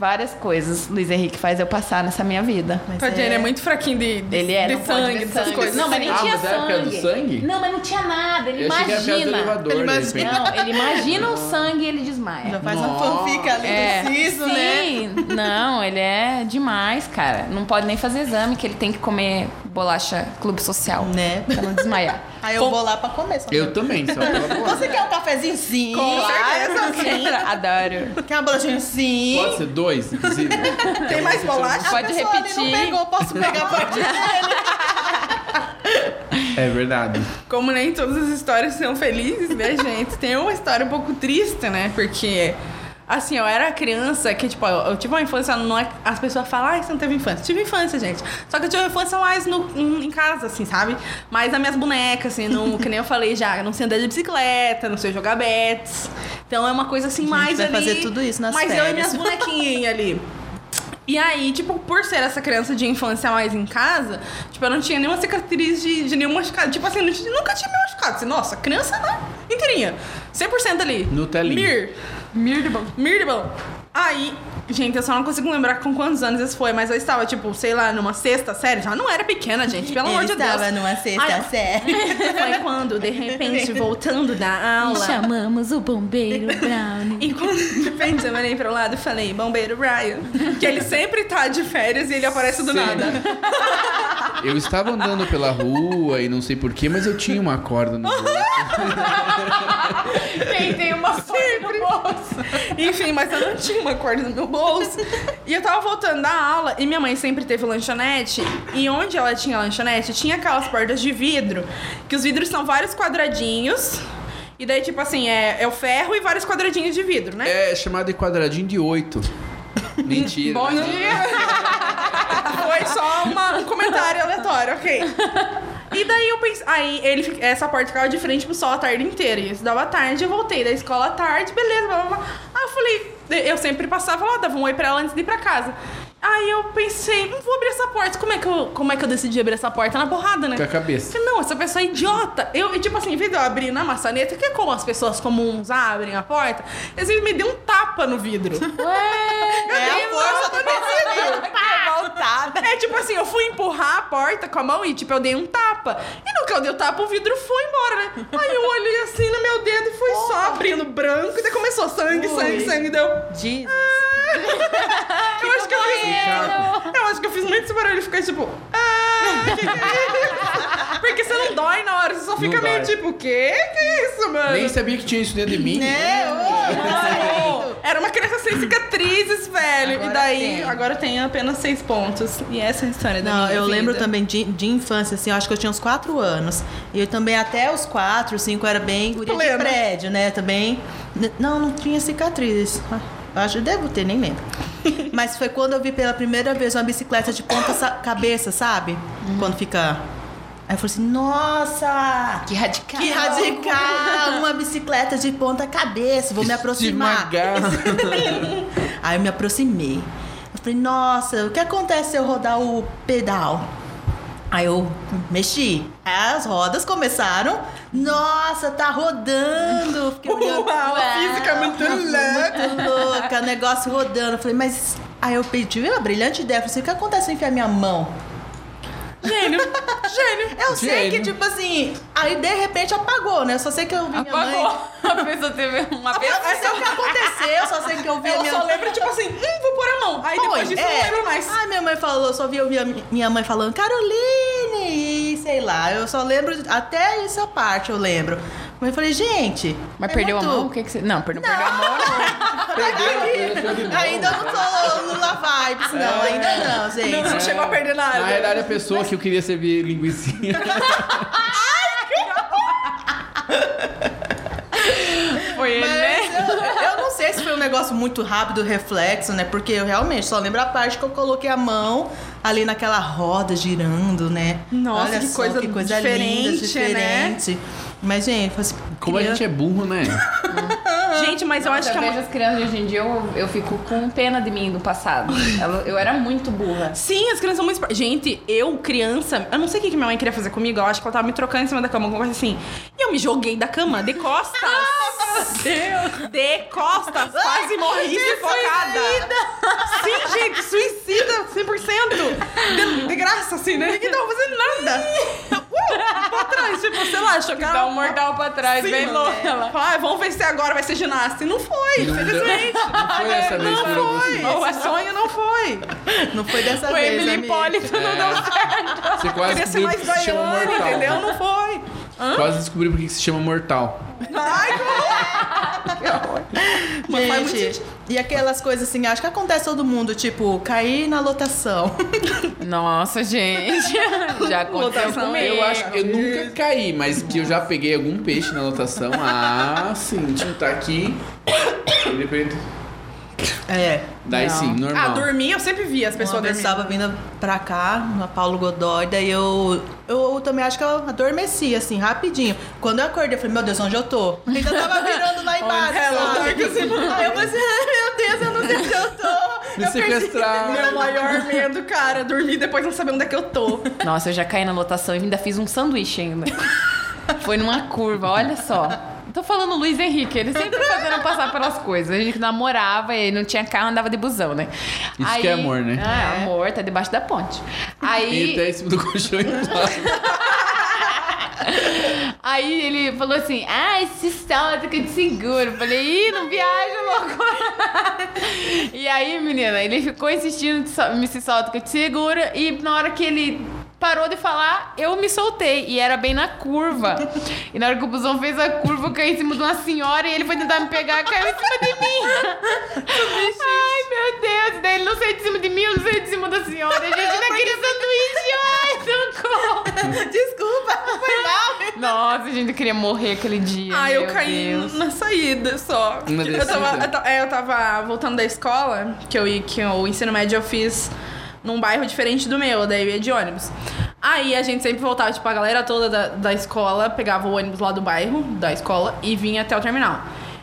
[0.00, 2.80] Várias coisas Luiz Henrique faz eu passar nessa minha vida.
[2.88, 5.56] Mas Tadinho, ele é muito fraquinho de, de, Ele é, de sangue, dessas sangue.
[5.56, 5.76] coisas.
[5.76, 7.00] Não, mas nem Ah, tinha mas é é do sangue.
[7.02, 7.38] sangue?
[7.46, 8.48] Não, mas não tinha nada.
[8.48, 9.16] Ele Eu imagina.
[9.18, 10.32] elevador, Ele imagina.
[10.32, 12.50] Não, ele imagina o sangue e ele desmaia.
[12.50, 13.18] Já faz uma Nossa.
[13.18, 14.54] fanfic ali É, do siso, né?
[14.86, 17.42] sim, não, ele é demais, cara.
[17.50, 21.04] Não pode nem fazer exame, que ele tem que comer bolacha clube social.
[21.04, 21.44] Né?
[21.46, 22.22] Pra não desmaiar.
[22.42, 23.38] Aí eu vou lá pra comer.
[23.38, 24.14] Só Eu também, só.
[24.74, 25.56] Você quer um cafezinho?
[25.58, 25.92] Sim.
[25.94, 27.26] Com certeza, sim.
[27.46, 28.24] Adoro.
[28.26, 28.80] Quer uma bolachinha?
[28.80, 29.40] Sim.
[29.42, 30.48] Pode ser dois, inclusive.
[31.08, 31.90] Tem mais bolacha?
[31.90, 32.56] Pode repetir.
[32.56, 34.54] não pegou, posso pegar a parte dele.
[36.56, 37.20] É verdade.
[37.48, 40.16] Como nem todas as histórias são felizes, né, gente?
[40.18, 41.90] Tem uma história um pouco triste, né?
[41.94, 42.54] Porque,
[43.10, 46.46] assim, eu era criança que, tipo, eu, eu tive uma infância, não é, as pessoas
[46.46, 47.44] falam, ah, você não teve infância.
[47.44, 48.22] Tive infância, gente.
[48.48, 50.96] Só que eu tive uma infância mais no, em, em casa, assim, sabe?
[51.28, 54.06] Mais nas minhas bonecas, assim, no, que nem eu falei já, não sei andar de
[54.06, 56.08] bicicleta, não sei jogar bets.
[56.46, 57.74] Então é uma coisa assim, gente mais vai ali.
[57.74, 60.20] fazer tudo isso nas Mas eu e minhas bonequinhas ali.
[61.08, 64.20] E aí, tipo, por ser essa criança de infância mais em casa,
[64.52, 66.70] tipo, eu não tinha nenhuma cicatriz de, de nenhum machucado.
[66.70, 68.16] Tipo assim, eu nunca tinha me machucado.
[68.16, 69.20] Assim, nossa, criança, né?
[69.50, 69.96] Inteirinha.
[70.32, 71.04] 100% ali.
[71.06, 71.54] Nutelinha.
[71.56, 71.86] Mir.
[71.88, 72.19] Mir
[72.62, 72.84] de bom.
[72.96, 73.50] Mir de bom.
[73.92, 74.32] Aí,
[74.70, 77.52] gente, eu só não consigo lembrar com quantos anos isso foi, mas eu estava, tipo,
[77.54, 78.82] sei lá, numa sexta série.
[78.82, 80.50] Já não era pequena, gente, pelo amor Ele de Deus.
[80.50, 81.94] estava numa sexta Ai, série.
[82.38, 85.06] Foi quando, de repente, voltando da aula.
[85.06, 87.18] Chamamos o bombeiro Brown.
[87.20, 90.18] E quando de repente eu olhei pro lado e falei, bombeiro Brian.
[90.58, 92.78] Que ele sempre tá de férias e ele aparece do Sim.
[92.78, 93.04] nada.
[94.42, 98.08] Eu estava andando pela rua e não sei porquê, mas eu tinha uma corda no
[98.08, 98.24] bolso.
[100.56, 101.80] Quem tem uma Sempre.
[102.78, 104.59] Enfim, mas eu não tinha uma corda no meu bolso.
[105.46, 108.42] E eu tava voltando da aula e minha mãe sempre teve lanchonete.
[108.74, 111.66] E onde ela tinha lanchonete, tinha aquelas portas de vidro,
[112.08, 114.00] que os vidros são vários quadradinhos.
[114.58, 117.70] E daí, tipo assim, é, é o ferro e vários quadradinhos de vidro, né?
[117.70, 119.20] É chamado de quadradinho de oito.
[120.04, 120.58] Mentira.
[120.58, 121.10] Bom dia!
[122.66, 125.00] Foi só uma- um comentário aleatório, ok.
[125.92, 126.62] E daí eu pensei.
[126.66, 129.40] Aí ele, essa porta ficava de frente pro sol a tarde inteira.
[129.40, 132.26] E isso dava tarde, eu voltei da escola à tarde, beleza, blá blá blá.
[132.54, 135.24] Aí eu falei, eu sempre passava lá, dava um oi pra ela antes de ir
[135.24, 135.74] pra casa.
[136.22, 138.18] Aí eu pensei, não vou abrir essa porta.
[138.18, 139.98] Como é que eu, como é que eu decidi abrir essa porta?
[139.98, 140.56] Na porrada, né?
[140.56, 141.12] Com a cabeça.
[141.12, 142.50] Falei, Não, essa pessoa é idiota.
[142.52, 144.84] Eu, e, tipo assim, em vez de eu abrir na maçaneta, que é como as
[144.84, 146.62] pessoas comuns abrem a porta,
[146.96, 148.54] eles me deu um tapa no vidro.
[148.54, 148.60] Ué,
[149.70, 151.52] É a força do pensamento.
[152.00, 152.60] voltada.
[152.68, 155.34] É tipo assim, eu fui empurrar a porta com a mão e tipo, eu dei
[155.34, 156.00] um tapa.
[156.26, 158.26] E no que eu dei o tapa, o vidro foi embora, né?
[158.38, 161.38] Aí eu olhei assim no meu dedo e fui só abrindo branco.
[161.38, 162.90] E daí começou sangue, sangue, sangue.
[162.90, 163.08] Deu.
[163.34, 164.09] Jesus.
[165.42, 166.94] Eu acho que eu fiz.
[166.94, 168.02] Eu acho que eu fiz muito esse barulho.
[168.02, 168.48] Ficou tipo.
[168.72, 171.00] Ah, que que é isso?
[171.00, 172.94] Porque você não dói na hora, você só fica Não meio dói.
[172.96, 173.52] tipo, o quê?
[173.72, 174.52] Que é isso, mano?
[174.52, 175.78] Nem sabia que tinha isso dentro de mim.
[175.78, 176.26] Né?
[176.30, 179.94] Ô, Era uma criança sem cicatrizes, velho.
[179.94, 180.64] Agora e daí, tem.
[180.64, 182.40] agora tem apenas seis pontos.
[182.50, 183.76] E essa é a história da Não, minha eu vida.
[183.76, 186.62] lembro também de, de infância, assim, eu acho que eu tinha uns 4 anos.
[186.92, 190.30] E eu também até os 4, 5 era bem guria de prédio, né?
[190.30, 190.78] Também.
[191.16, 192.80] N- Não, não tinha cicatriz.
[192.92, 194.42] Ah, eu Acho que devo ter, nem lembro.
[195.12, 198.98] Mas foi quando eu vi pela primeira vez uma bicicleta de ponta cabeça, sabe?
[199.38, 200.00] Quando fica.
[200.68, 202.42] Aí eu falei assim, nossa!
[202.46, 203.00] Que radical.
[203.00, 204.38] Que radical!
[204.38, 207.28] Uma bicicleta de ponta cabeça, vou me aproximar.
[209.02, 209.96] Aí eu me aproximei.
[209.96, 213.64] Eu falei, nossa, o que acontece se eu rodar o pedal?
[214.50, 214.90] Aí eu
[215.30, 215.84] mexi.
[216.04, 217.60] As rodas começaram.
[217.92, 220.12] Nossa, tá rodando.
[220.12, 220.66] Fiquei olhando.
[220.66, 222.68] Uau, a física é muito louca.
[222.68, 224.32] Muito louca, negócio rodando.
[224.32, 224.96] Eu falei, mas.
[225.22, 226.60] Aí eu pedi uma brilhante ideia.
[226.60, 228.08] Falei assim, o que acontece se eu enfiar minha mão?
[229.22, 230.56] Gênio, gênio.
[230.58, 231.10] Eu sei Gênio.
[231.10, 233.54] que, tipo assim, aí de repente apagou, né?
[233.54, 234.64] Eu só sei que eu vi minha mãe.
[234.64, 234.88] Apagou.
[235.20, 238.28] A pessoa teve uma Eu não sei o que aconteceu, só sei que eu vi
[238.30, 240.22] a Ela minha só lembra, tipo assim, hum, vou pôr a mão.
[240.24, 241.02] Aí depois Foi, disso eu não é.
[241.02, 241.48] lembro mais.
[241.50, 245.92] Ai, minha mãe falou, só vi ouvir a mi- minha mãe falando, Caroline, sei lá.
[245.92, 248.38] Eu só lembro, até essa parte eu lembro.
[248.80, 249.76] Mas eu falei, gente.
[249.98, 250.66] Mas é perdeu muito- a mão?
[250.66, 251.02] O que que você...
[251.02, 251.98] Não, perdeu, perdeu a mão.
[252.70, 253.20] Perdeu,
[253.62, 253.98] perdeu.
[253.98, 256.22] Ainda eu não tô Lula Vibes, não.
[256.22, 257.10] Ainda não, gente.
[257.30, 258.20] Não chegou a perder nada.
[258.20, 260.58] Na realidade, a pessoa que eu queria servir linguicinha.
[265.56, 266.16] Foi ele, né?
[266.32, 266.56] Mas eu,
[266.90, 269.44] eu não sei se foi um negócio muito rápido, reflexo, né?
[269.44, 272.10] Porque eu realmente só lembro a parte que eu coloquei a mão
[272.42, 274.60] ali naquela roda girando, né?
[274.72, 277.58] Nossa, Olha que só, coisa que coisa diferente, linda, diferente.
[278.02, 280.02] Mas, gente, foi assim, Como a gente é burro, né?
[281.18, 283.00] Gente, mas eu acho Nossa, que eu é vejo as crianças de hoje em dia,
[283.00, 285.34] eu, eu fico com pena de mim do passado.
[285.60, 286.94] Eu, eu era muito burra.
[286.94, 287.94] Sim, as crianças são muito...
[287.94, 289.48] Gente, eu, criança...
[289.50, 290.78] Eu não sei o que que minha mãe queria fazer comigo.
[290.78, 292.56] Eu acho que ela tava me trocando em cima da cama, alguma coisa assim.
[292.98, 294.60] E eu me joguei da cama, de costas.
[295.62, 296.30] Deus.
[296.30, 297.30] De costas.
[297.32, 299.00] Quase morri sufocada.
[300.04, 302.76] Sim, gente, suicida 100%.
[302.76, 303.90] De, de graça, assim, né?
[303.92, 305.04] Ninguém tava fazendo nada.
[305.50, 309.36] Uh, pra trás, tipo, sei lá, chocar Dá um mortal pra trás, Sim, bem louca.
[309.48, 309.70] ela.
[309.70, 311.42] Fala, ah, vamos ver se agora vai ser ginasta.
[311.44, 312.72] E não foi, Não infelizmente.
[312.74, 314.38] Não foi dessa vez Não foi.
[314.38, 314.78] você.
[314.78, 315.80] O sonho não foi.
[316.34, 317.46] Não foi dessa O vez, Emily amiga.
[317.46, 319.20] Hipólito não deu certo.
[319.20, 321.14] Você quase Queria ser mais baiana, entendeu?
[321.20, 321.80] Não foi.
[322.36, 324.00] Quase descobriu porque se chama mortal.
[324.34, 324.78] Ai,
[325.98, 326.42] que horror.
[327.08, 331.08] Mas faz muito Gente, e aquelas coisas assim, acho que acontece todo mundo, tipo, cair
[331.08, 331.94] na lotação.
[332.64, 333.92] Nossa, gente.
[334.48, 335.54] Já aconteceu Lotação, comigo.
[335.54, 339.10] Eu acho que eu nunca caí, mas que eu já peguei algum peixe na lotação.
[339.14, 341.14] Ah, sim, tipo, tá aqui.
[342.04, 342.56] De repente.
[343.68, 344.00] É.
[344.30, 344.54] Daí Não.
[344.54, 345.04] sim, normal.
[345.04, 346.88] Ah, dormir, eu sempre vi as pessoas vez eu dormindo.
[346.94, 351.74] estava vindo pra cá, na Paulo Godoy, daí eu, eu também acho que eu adormeci,
[351.74, 352.56] assim, rapidinho.
[352.80, 354.38] Quando eu acordei, eu falei, meu Deus, onde eu tô?
[354.46, 356.64] Ainda tava virando lá embaixo, sabe?
[356.64, 356.80] assim.
[356.80, 359.50] Aí eu falei, ai, meu Deus, eu não sei onde eu tô.
[359.76, 360.72] Me Eu sequestraram.
[360.72, 363.80] Meu maior medo, cara, dormir e depois não saber onde é que eu tô.
[364.04, 366.46] Nossa, eu já caí na lotação e ainda fiz um sanduíche ainda.
[367.42, 368.88] Foi numa curva, olha só.
[369.32, 372.14] Tô falando Luiz Henrique, ele sempre fazendo passar pelas coisas.
[372.14, 374.68] A gente namorava e não tinha carro, andava de busão, né?
[375.18, 376.02] Isso que é amor, né?
[376.04, 377.60] Ah, amor, tá debaixo da ponte.
[378.02, 379.44] E Aí, até em cima do colchão e
[382.42, 385.70] aí ele falou assim: Ah, esse salto que eu te seguro.
[385.70, 387.44] Eu Falei, ih, não viaja, louco.
[388.92, 390.84] e aí, menina, ele ficou insistindo
[391.16, 392.40] me se solta que eu te seguro.
[392.54, 393.66] E na hora que ele
[394.00, 395.84] parou de falar, eu me soltei.
[395.86, 397.16] E era bem na curva.
[397.72, 399.74] E na hora que o busão fez a curva, eu caí em cima de uma
[399.74, 402.20] senhora e ele foi tentar me pegar, caiu em cima de mim.
[402.96, 404.82] Ai, meu Deus.
[404.82, 406.96] Daí ele não saiu de cima de mim, eu não saí de cima da senhora.
[406.98, 408.50] A gente naquele sanduíche.
[408.82, 409.84] Ai, socorro.
[410.30, 411.90] Desculpa, foi mal.
[411.98, 413.92] Nossa, a gente queria morrer aquele dia.
[413.96, 414.94] Ah, eu caí Deus.
[414.94, 416.22] na saída só.
[416.26, 420.32] Eu, tava, eu, é, eu tava voltando da escola, que, eu, ia- que o ensino
[420.32, 421.10] médio eu fiz
[421.62, 423.70] num bairro diferente do meu, daí eu ia de ônibus.
[424.22, 427.80] Aí a gente sempre voltava, tipo, a galera toda da, da escola pegava o ônibus
[427.80, 430.20] lá do bairro, da escola, e vinha até o terminal.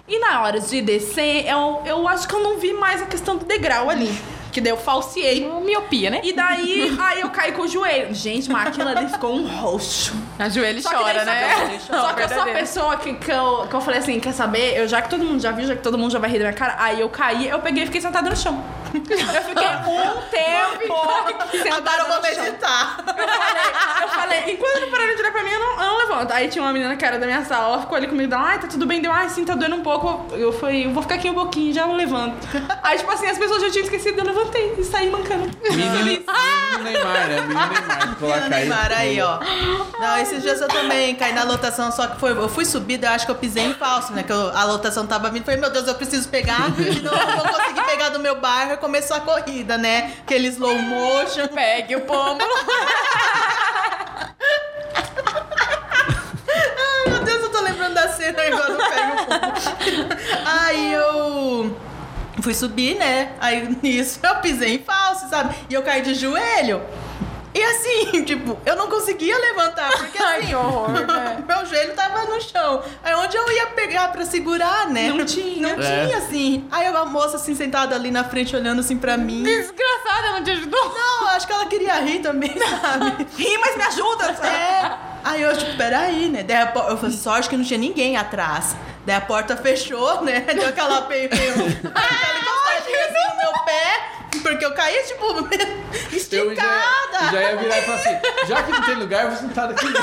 [0.08, 3.36] E na hora de descer, eu, eu acho que eu não vi mais a questão
[3.36, 4.10] do degrau ali.
[4.54, 5.48] Que daí eu falseei.
[5.64, 6.22] Miopia, né?
[6.24, 8.16] E daí, aí eu caí com o joelho.
[8.16, 10.16] Gente, mas aquilo ali ficou um roxo.
[10.40, 11.68] A joelho Só que chora, daí, só né?
[11.68, 14.20] que eu- Só que eu sou a pessoa que, que, eu, que eu falei assim,
[14.20, 14.78] quer saber?
[14.78, 16.46] Eu, já que todo mundo já viu, já que todo mundo já vai rir da
[16.46, 18.64] minha cara, aí eu caí, eu peguei e fiquei sentada no chão.
[18.94, 20.96] Eu fiquei um tempo
[21.64, 22.98] sentada Agora eu vou meditar.
[23.08, 25.98] Eu falei, eu falei, enquanto não pararam de olhar pra mim, eu não, eu não
[25.98, 26.32] levanto.
[26.32, 28.60] Aí tinha uma menina que era da minha sala, ela ficou ali comigo, dela, ai,
[28.60, 29.02] tá tudo bem?
[29.02, 30.34] Deu, ai, sim, tá doendo um pouco.
[30.36, 32.36] Eu falei, eu vou ficar aqui um pouquinho, já eu levanto.
[32.84, 35.50] Aí, tipo assim, as pessoas já tinham esquecido, eu levantei e saí mancando.
[35.64, 37.42] Menino, Neymar, né?
[37.42, 38.18] Menino Neymar.
[38.20, 38.50] Menino.
[38.50, 39.40] Neymar, aí, ó.
[40.00, 43.12] Não, esses dias eu também caí na lotação, só que foi, eu fui subida, eu
[43.12, 44.24] acho que eu pisei em falso, né?
[44.24, 45.44] Que eu- a lotação tava vindo.
[45.46, 48.77] Falei, meu Deus, eu preciso pegar, senão eu não vou conseguir pegar do meu bairro.
[48.78, 50.14] E começou a corrida, né?
[50.22, 51.48] Aquele slow motion.
[51.48, 52.46] Pegue o pombo.
[56.78, 59.52] Ai, meu Deus, eu tô lembrando da cena agora, eu pego o pouco.
[60.46, 61.76] Aí eu
[62.42, 63.32] fui subir, né?
[63.40, 65.56] Aí nisso eu pisei em falso, sabe?
[65.70, 66.82] E eu caí de joelho.
[67.54, 71.44] E assim, tipo, eu não conseguia levantar, porque Ai, assim, que horror, né?
[71.48, 72.84] meu joelho tava no chão.
[73.04, 75.10] Aí onde eu ia pegar pra segurar, né?
[75.10, 75.76] Não tinha.
[75.76, 76.06] Não É.
[76.06, 76.68] tinha, assim.
[76.72, 79.44] Aí a moça assim, sentada ali na frente, olhando assim pra mim.
[79.44, 80.94] Desgraçada, não te ajudou?
[80.94, 83.26] Não, acho que ela queria rir também, sabe?
[83.38, 84.26] Ri, mas me ajuda!
[84.46, 84.98] É.
[85.24, 86.44] Aí eu, tipo, peraí, né?
[86.44, 88.76] Daí eu falei, sorte que não tinha ninguém atrás.
[89.06, 90.42] Daí a porta fechou, né?
[90.42, 94.12] Deu aquela peio, peio, aquela encostadinha assim no meu pé.
[94.50, 95.26] Porque eu caí, tipo,
[96.32, 96.68] Eu esticada.
[97.14, 98.18] já, já ia virar e falar assim:
[98.48, 99.86] já que não tem lugar, eu vou sentar aqui.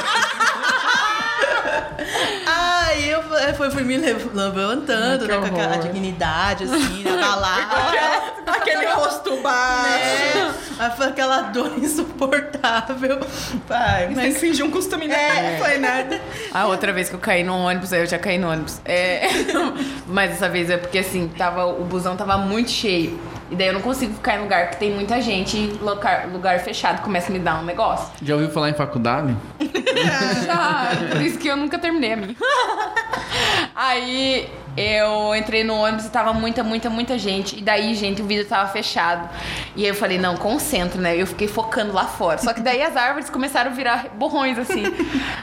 [2.46, 5.36] Aí eu, fa- foi, fui me lev- levantando, né?
[5.38, 8.34] Com aquela dignidade, assim, na balada.
[8.46, 9.88] Aquele rosto baixo.
[10.38, 13.20] É, aí foi aquela dor insuportável.
[13.66, 15.54] Pai, Mas tem que fingir um costume, né?
[15.54, 16.20] É, foi nada.
[16.52, 18.80] A outra vez que eu caí no ônibus, eu já caí no ônibus.
[18.84, 19.26] É,
[20.06, 23.18] mas dessa vez é porque assim, tava, o busão tava muito cheio.
[23.50, 26.58] E daí eu não consigo ficar em lugar que tem muita gente e lugar, lugar
[26.60, 28.08] fechado começa a me dar um negócio.
[28.22, 29.36] Já ouviu falar em faculdade?
[30.46, 32.36] Já, por isso que eu nunca terminei a minha.
[33.74, 37.58] Aí eu entrei no ônibus e tava muita, muita, muita gente.
[37.58, 39.28] E daí, gente, o vidro tava fechado.
[39.76, 41.16] E aí eu falei, não, concentra, né?
[41.16, 42.38] Eu fiquei focando lá fora.
[42.38, 44.82] Só que daí as árvores começaram a virar borrões, assim.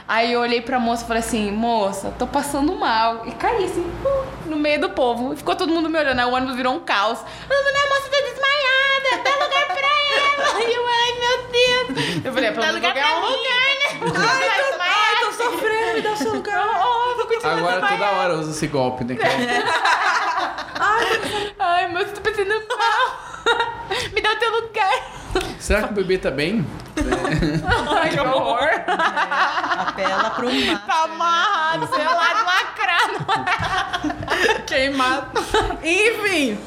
[0.06, 3.26] Aí eu olhei pra moça e falei assim, moça, tô passando mal.
[3.26, 5.32] E caí assim, uh, no meio do povo.
[5.32, 6.18] E ficou todo mundo me olhando.
[6.18, 7.18] Aí o ônibus virou um caos.
[7.18, 10.62] A moça tá desmaiada, dá lugar pra ela.
[10.62, 12.24] E eu, ai, meu Deus.
[12.24, 13.81] Eu falei, é, pelo menos lugar lugar lugar, né?
[14.16, 16.66] Ai, tô, ai, Tô sofrendo, me dá o seu lugar.
[16.84, 19.16] Oh, vou continuar Agora toda hora usa esse golpe, né?
[21.58, 23.22] Ai, mas eu tô passando mal.
[24.12, 25.12] Me dá o teu lugar.
[25.58, 26.66] Será que o bebê tá bem?
[27.96, 28.68] Ai, que horror.
[28.86, 30.86] Apela pro mar.
[30.86, 33.26] Tá amarrado, selado, lacrado.
[34.66, 35.40] Queimado.
[35.82, 36.58] Enfim.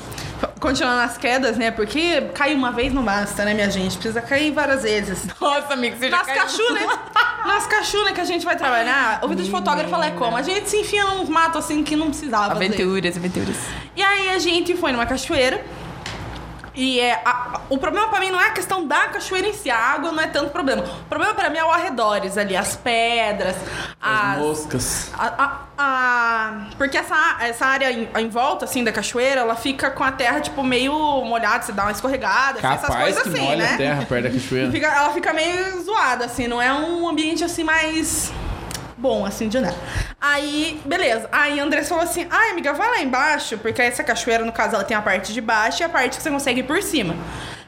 [0.60, 1.72] Continuando as quedas, né?
[1.72, 3.98] Porque cair uma vez não basta, né, minha gente?
[3.98, 5.26] Precisa cair várias vezes.
[5.39, 6.41] Nossa, amigo, você já Nas caiu.
[6.41, 7.00] cachunas,
[7.46, 10.36] nas cachunas que a gente vai trabalhar, o vídeo de fotógrafo é como?
[10.38, 12.54] A gente se enfia num mato assim que não precisava.
[12.54, 12.76] às vezes.
[12.76, 13.58] Aventuras, aventuras.
[13.96, 15.64] E aí a gente foi numa cachoeira.
[16.78, 19.70] E é, a- o problema pra mim não é a questão da cachoeira em si,
[19.72, 20.84] a água não é tanto problema.
[20.84, 23.56] O problema pra mim é o arredores ali, as pedras,
[24.02, 24.38] As as.
[24.39, 25.12] moscas.
[25.18, 26.45] a- a-
[26.78, 30.40] porque essa, essa área em, em volta, assim, da cachoeira, ela fica com a terra,
[30.42, 33.74] tipo, meio molhada, você dá uma escorregada, assim, essas Capaz coisas que assim, molha né?
[33.74, 34.72] a terra perto da cachoeira.
[34.74, 38.32] Fica- ela fica meio zoada, assim, não é um ambiente assim mais
[38.98, 39.74] bom, assim, de andar.
[40.20, 41.30] Aí, beleza.
[41.32, 44.74] Aí a Andressa falou assim: ai, amiga, vai lá embaixo, porque essa cachoeira, no caso,
[44.76, 47.16] ela tem a parte de baixo e a parte que você consegue ir por cima.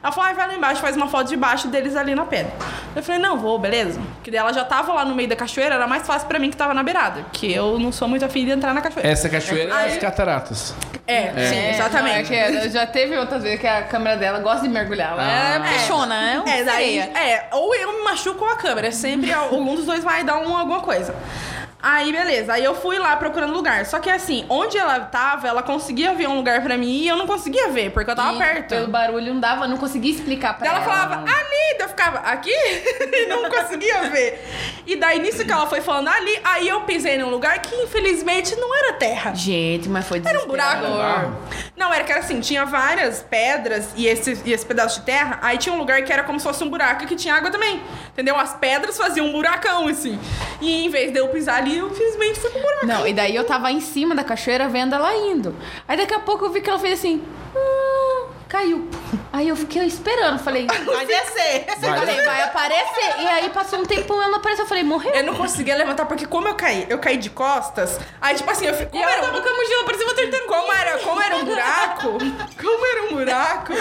[0.08, 2.53] Ela falou, ai, vai lá embaixo, faz uma foto de baixo deles ali na pedra.
[2.95, 3.99] Eu falei, não, vou, beleza.
[4.24, 6.55] Porque ela já tava lá no meio da cachoeira, era mais fácil pra mim que
[6.55, 7.26] tava na beirada.
[7.34, 9.10] Que eu não sou muito afim de entrar na cachoeira.
[9.10, 10.74] Essa cachoeira é Aí- as cataratas.
[11.05, 12.32] É, sim, exatamente.
[12.32, 15.12] não, é que já teve outras vezes que a câmera dela gosta de mergulhar.
[15.12, 15.55] Ela Ah.
[15.68, 18.89] é pichona, é um É, daí, é, ou eu me machuco ou a câmera.
[18.93, 21.14] Sempre algum dos dois vai dar um, alguma coisa.
[21.82, 22.53] Aí, beleza.
[22.53, 23.86] Aí eu fui lá procurando lugar.
[23.86, 27.15] Só que assim, onde ela tava, ela conseguia ver um lugar pra mim e eu
[27.15, 28.69] não conseguia ver, porque eu tava E perto.
[28.69, 30.78] Pelo barulho não dava, não conseguia explicar pra ela.
[30.78, 34.43] ela falava, ali, eu ficava aqui e não conseguia ver.
[34.86, 38.55] E daí, nisso que ela foi falando ali, aí eu pisei num lugar que infelizmente
[38.55, 39.34] não era terra.
[39.36, 40.84] Gente, mas foi Era um buraco.
[41.75, 45.39] Não, era que era assim, tinha várias pedras e esse, e esse pedaço de terra,
[45.41, 47.82] aí tinha um lugar que era como se fosse um buraco que tinha água também.
[48.13, 48.36] Entendeu?
[48.36, 50.19] As pedras faziam um buracão, assim.
[50.59, 52.86] E em vez de eu pisar ali, eu infelizmente fui pro buraco.
[52.86, 55.53] Não, e daí eu tava em cima da cachoeira vendo ela indo.
[55.88, 57.22] Aí daqui a pouco eu vi que ela fez assim.
[57.55, 58.07] "Ah",
[58.47, 58.89] caiu.
[59.31, 60.39] Aí eu fiquei esperando.
[60.39, 61.65] Falei, Vai descer.
[61.79, 61.99] Vai.
[61.99, 63.19] falei, vai aparecer.
[63.19, 64.65] E aí passou um tempão ela não apareceu.
[64.65, 65.13] Eu falei, morreu.
[65.13, 68.65] Eu não conseguia levantar, porque como eu caí, eu caí de costas, aí tipo assim,
[68.65, 68.89] eu fico.
[68.95, 70.47] E Como ela era, tava com a mochila, parecia uma tartaruga.
[70.47, 72.17] como era, como era um buraco,
[72.61, 73.73] como era um buraco,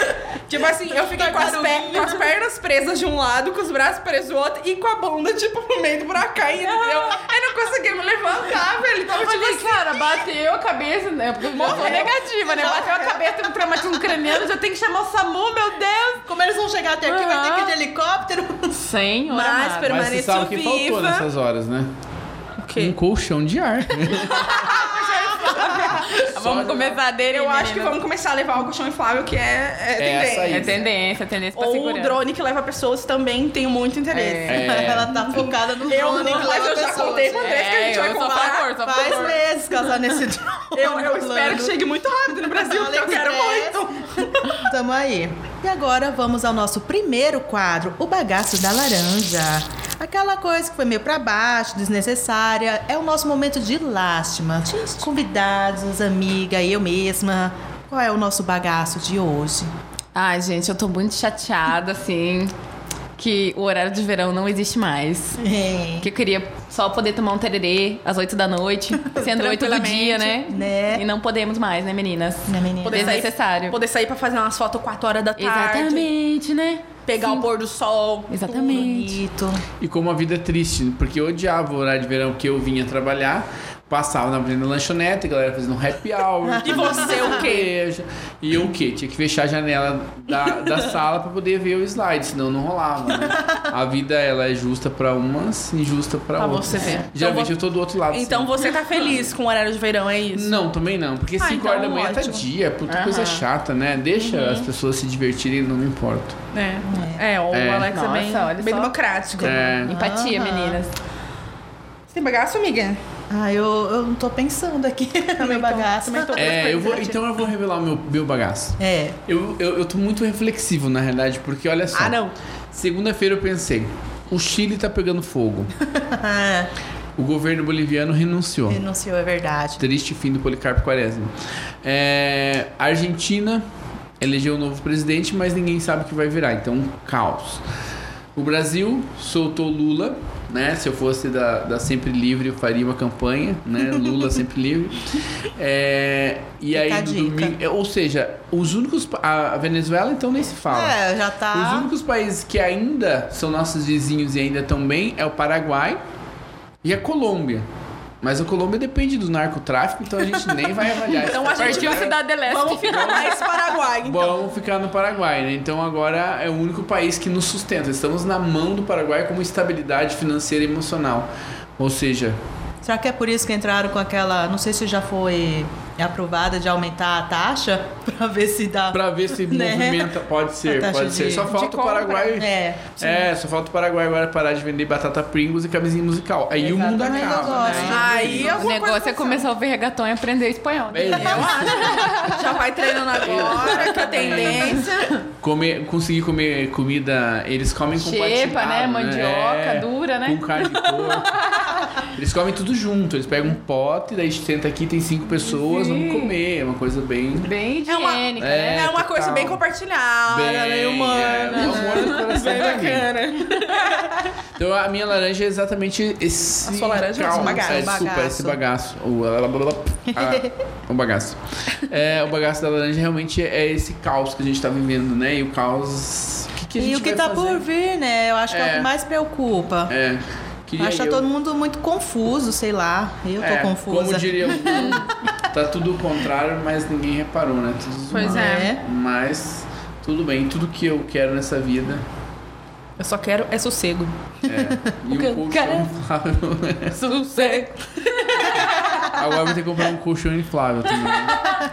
[0.47, 3.61] tipo assim, eu fiquei com as, per- com as pernas presas de um lado, com
[3.61, 6.71] os braços presos do outro e com a bunda, tipo, no meio do buraco caindo,
[6.71, 7.01] entendeu?
[7.27, 9.05] Aí não conseguia me levantar, velho.
[9.07, 9.65] Tava Eu tipo falei, assim.
[9.67, 11.31] cara, bateu a cabeça, né?
[11.33, 11.91] Porque eu já sou Morreu.
[11.91, 12.63] negativa, né?
[12.63, 16.21] Bateu a cabeça no traumatismo craniano, já tem que chamar o SAMU, meu Deus.
[16.27, 18.45] Como eles vão chegar até aqui, vai ter que ir de helicóptero.
[18.73, 19.35] Senhor.
[19.35, 19.79] Mas, amado.
[19.81, 21.85] pelo- Mas você sabe o que faltou nessas horas, né?
[22.69, 22.81] O quê?
[22.81, 23.79] Um colchão de ar.
[26.41, 29.39] Vamos começar dele, Eu acho que vamos começar a levar o colchão inflável, que é,
[29.39, 30.41] é, É tendência.
[30.43, 30.53] aí.
[30.53, 32.01] É tendência, é tendência pra Ou o segurar.
[32.03, 34.29] drone que leva pessoas também tenho muito interesse.
[34.53, 34.85] É.
[34.85, 37.07] Ela tá focada no Eu drone não, mas leva eu já pessoas.
[37.09, 38.49] contei pra Andrés que a É, gente vai sou a comprar.
[38.51, 39.27] favor, Faz favor.
[39.27, 40.51] meses casar nesse drone.
[40.77, 43.89] Eu, eu espero que chegue muito rápido no Brasil, porque eu quero muito.
[44.71, 45.29] Tamo aí.
[45.63, 49.41] E agora vamos ao nosso primeiro quadro, o bagaço da laranja.
[49.99, 52.81] Aquela coisa que foi meio pra baixo, desnecessária.
[52.87, 54.63] É o nosso momento de lástima.
[55.01, 57.51] Convidados, amiga, eu mesma.
[57.89, 59.65] Qual é o nosso bagaço de hoje?
[60.13, 62.47] Ai, gente, eu tô muito chateada, assim,
[63.17, 65.37] que o horário de verão não existe mais.
[65.43, 65.99] É.
[66.01, 68.93] Que eu queria só poder tomar um tererê às 8 da noite,
[69.23, 70.45] sendo 8 do dia, né?
[70.49, 71.01] Né?
[71.01, 72.35] E não podemos mais, né, meninas?
[72.47, 72.83] Né, menina?
[72.83, 73.71] Poder sair- Desnecessário.
[73.71, 75.47] Poder sair pra fazer umas fotos 4 horas da tarde.
[75.79, 76.79] Exatamente, né?
[77.07, 78.25] Pegar o pôr do sol.
[78.31, 79.15] Exatamente.
[79.15, 79.49] Bonito.
[79.81, 82.59] E como a vida é triste, porque eu odiava o horário de verão que eu
[82.59, 83.47] vinha trabalhar,
[83.89, 86.49] Passava na avenida lanchonete, a galera fazendo um happy hour.
[86.65, 87.95] E você o quê?
[88.41, 88.91] E eu o quê?
[88.91, 92.59] Tinha que fechar a janela da, da sala pra poder ver o slide, senão não
[92.63, 93.17] rolava.
[93.17, 93.29] né?
[93.71, 96.65] A vida, ela é justa pra umas, injusta pra, Pra outras.
[96.65, 96.99] você ver.
[97.13, 98.17] Geralmente Então eu tô do outro lado.
[98.17, 98.47] Então sim.
[98.47, 100.49] você tá feliz com o horário de verão, é isso?
[100.49, 101.15] Não, também não.
[101.15, 102.33] Porque Ah, 5 então horas da manhã tá ótimo.
[102.35, 103.25] dia, puta coisa Aham.
[103.25, 103.95] chata, né?
[103.95, 106.35] Deixa as pessoas se divertirem, não me importo.
[106.57, 107.35] É.
[107.35, 107.69] É, o É.
[107.73, 108.79] Alex é Nossa, bem, olha bem só.
[108.81, 109.45] democrático.
[109.45, 109.87] É.
[109.89, 110.51] Empatia, Aham.
[110.53, 110.85] meninas.
[110.87, 112.97] Você tem bagaço, amiga?
[113.29, 115.09] Ah, eu, eu não tô pensando aqui
[115.39, 116.11] no meu bagaço.
[116.25, 118.75] Tô É, eu vou, então eu vou revelar o meu, meu bagaço.
[118.79, 119.11] É.
[119.27, 121.97] Eu, eu, eu tô muito reflexivo, na realidade, porque olha só.
[121.99, 122.31] Ah, não.
[122.71, 123.85] Segunda-feira eu pensei,
[124.31, 125.65] o Chile tá pegando fogo.
[127.17, 128.69] O governo boliviano renunciou.
[128.69, 129.79] Renunciou, é verdade.
[129.79, 131.25] Triste fim do Policarpo Quaresma.
[131.83, 133.63] É, a Argentina
[134.21, 136.53] elegeu um novo presidente, mas ninguém sabe o que vai virar.
[136.53, 137.59] Então, caos.
[138.35, 140.15] O Brasil soltou Lula,
[140.49, 140.75] né?
[140.75, 143.91] Se eu fosse da, da Sempre Livre, eu faria uma campanha, né?
[143.97, 144.89] Lula Sempre Livre.
[145.59, 149.07] É, e Fica aí, domingo, é, ou seja, os únicos.
[149.21, 150.91] A Venezuela, então, nem se fala.
[150.91, 151.77] É, já Os tá.
[151.79, 155.99] únicos países que ainda são nossos vizinhos e ainda estão bem é o Paraguai
[156.83, 157.61] e a Colômbia.
[158.21, 161.25] Mas a Colômbia depende do narcotráfico, então a gente nem vai avaliar.
[161.25, 161.97] Então essa a gente Partiu né?
[161.97, 162.53] Cidade Leste.
[162.55, 164.11] Vamos ficar mais Paraguai, então.
[164.11, 165.53] Vamos ficar no Paraguai, né?
[165.53, 167.91] Então agora é o único país que nos sustenta.
[167.91, 171.29] Estamos na mão do Paraguai como estabilidade financeira e emocional.
[171.77, 172.33] Ou seja,
[172.87, 174.47] Será que é por isso que entraram com aquela.
[174.47, 175.65] Não sei se já foi
[176.03, 178.91] aprovada de aumentar a taxa pra ver se dá.
[178.91, 179.71] pra ver se Né?
[179.75, 181.27] movimenta, pode ser, pode ser.
[181.27, 181.83] de- Só de falta o.
[181.83, 182.39] Paraguai.
[182.41, 182.75] É.
[183.01, 186.47] É, só falta o Paraguai agora parar de vender batata Pringles e camisinha musical.
[186.51, 187.73] Aí o mundo acaba, gosto.
[187.73, 187.97] né?
[188.11, 190.91] Aí O negócio é começar a ouvir reggaeton e aprender espanhol.
[190.91, 191.01] né?
[191.01, 192.41] É, Eu acho.
[192.41, 195.21] Já vai treinando agora, que é a tendência.
[195.41, 198.87] Comer, conseguir comer comida, eles comem Xepa, compartilhado, né?
[198.87, 200.27] Mandioca dura, né?
[200.29, 201.23] Com carne de porco.
[202.17, 206.11] eles comem tudo junto, eles pegam um pote, daí senta aqui, tem cinco pessoas, vamos
[206.13, 207.31] comer, é uma coisa bem...
[207.37, 208.83] Bem É uma- higiênica, É, né?
[208.85, 211.57] É uma coisa bem compartilhada, bem bem é, humana.
[211.57, 213.19] o amor do coração Bem bacana.
[214.57, 217.71] Então a minha laranja é exatamente esse A sua laranja é esse caos, bagaço.
[217.73, 218.27] é, desculpa, Bagaço.
[218.27, 218.97] esse bagaço.
[219.05, 219.21] O,
[220.15, 220.51] ah,
[220.89, 221.37] o bagaço.
[221.91, 225.35] É, o bagaço da laranja realmente é esse caos que a gente tá vivendo, né?
[225.35, 226.47] E o caos...
[226.51, 227.47] O que, que a gente E o que vai tá fazer?
[227.49, 228.31] por vir, né?
[228.31, 228.73] Eu acho que é, o É.
[228.77, 229.87] que mais preocupa.
[229.91, 230.17] É.
[230.67, 233.11] Queria Acho que tá eu- todo mundo muito confuso, sei lá.
[233.25, 233.97] Eu tô É, confusa.
[234.05, 234.47] Como diria
[235.53, 237.73] tá tudo o contrário, mas ninguém reparou, né?
[237.81, 238.37] Tudo Pois zoado.
[238.47, 238.83] é.
[238.89, 239.65] Mas
[240.03, 241.97] tudo bem, tudo que eu quero nessa vida
[242.99, 244.05] Eu só quero é sossego.
[244.43, 244.77] é.
[245.07, 246.57] E que um eu colchão quero- inflável.
[246.93, 247.67] Sossego.
[249.17, 251.13] Agora eu vou ter que comprar um colchão inflável também.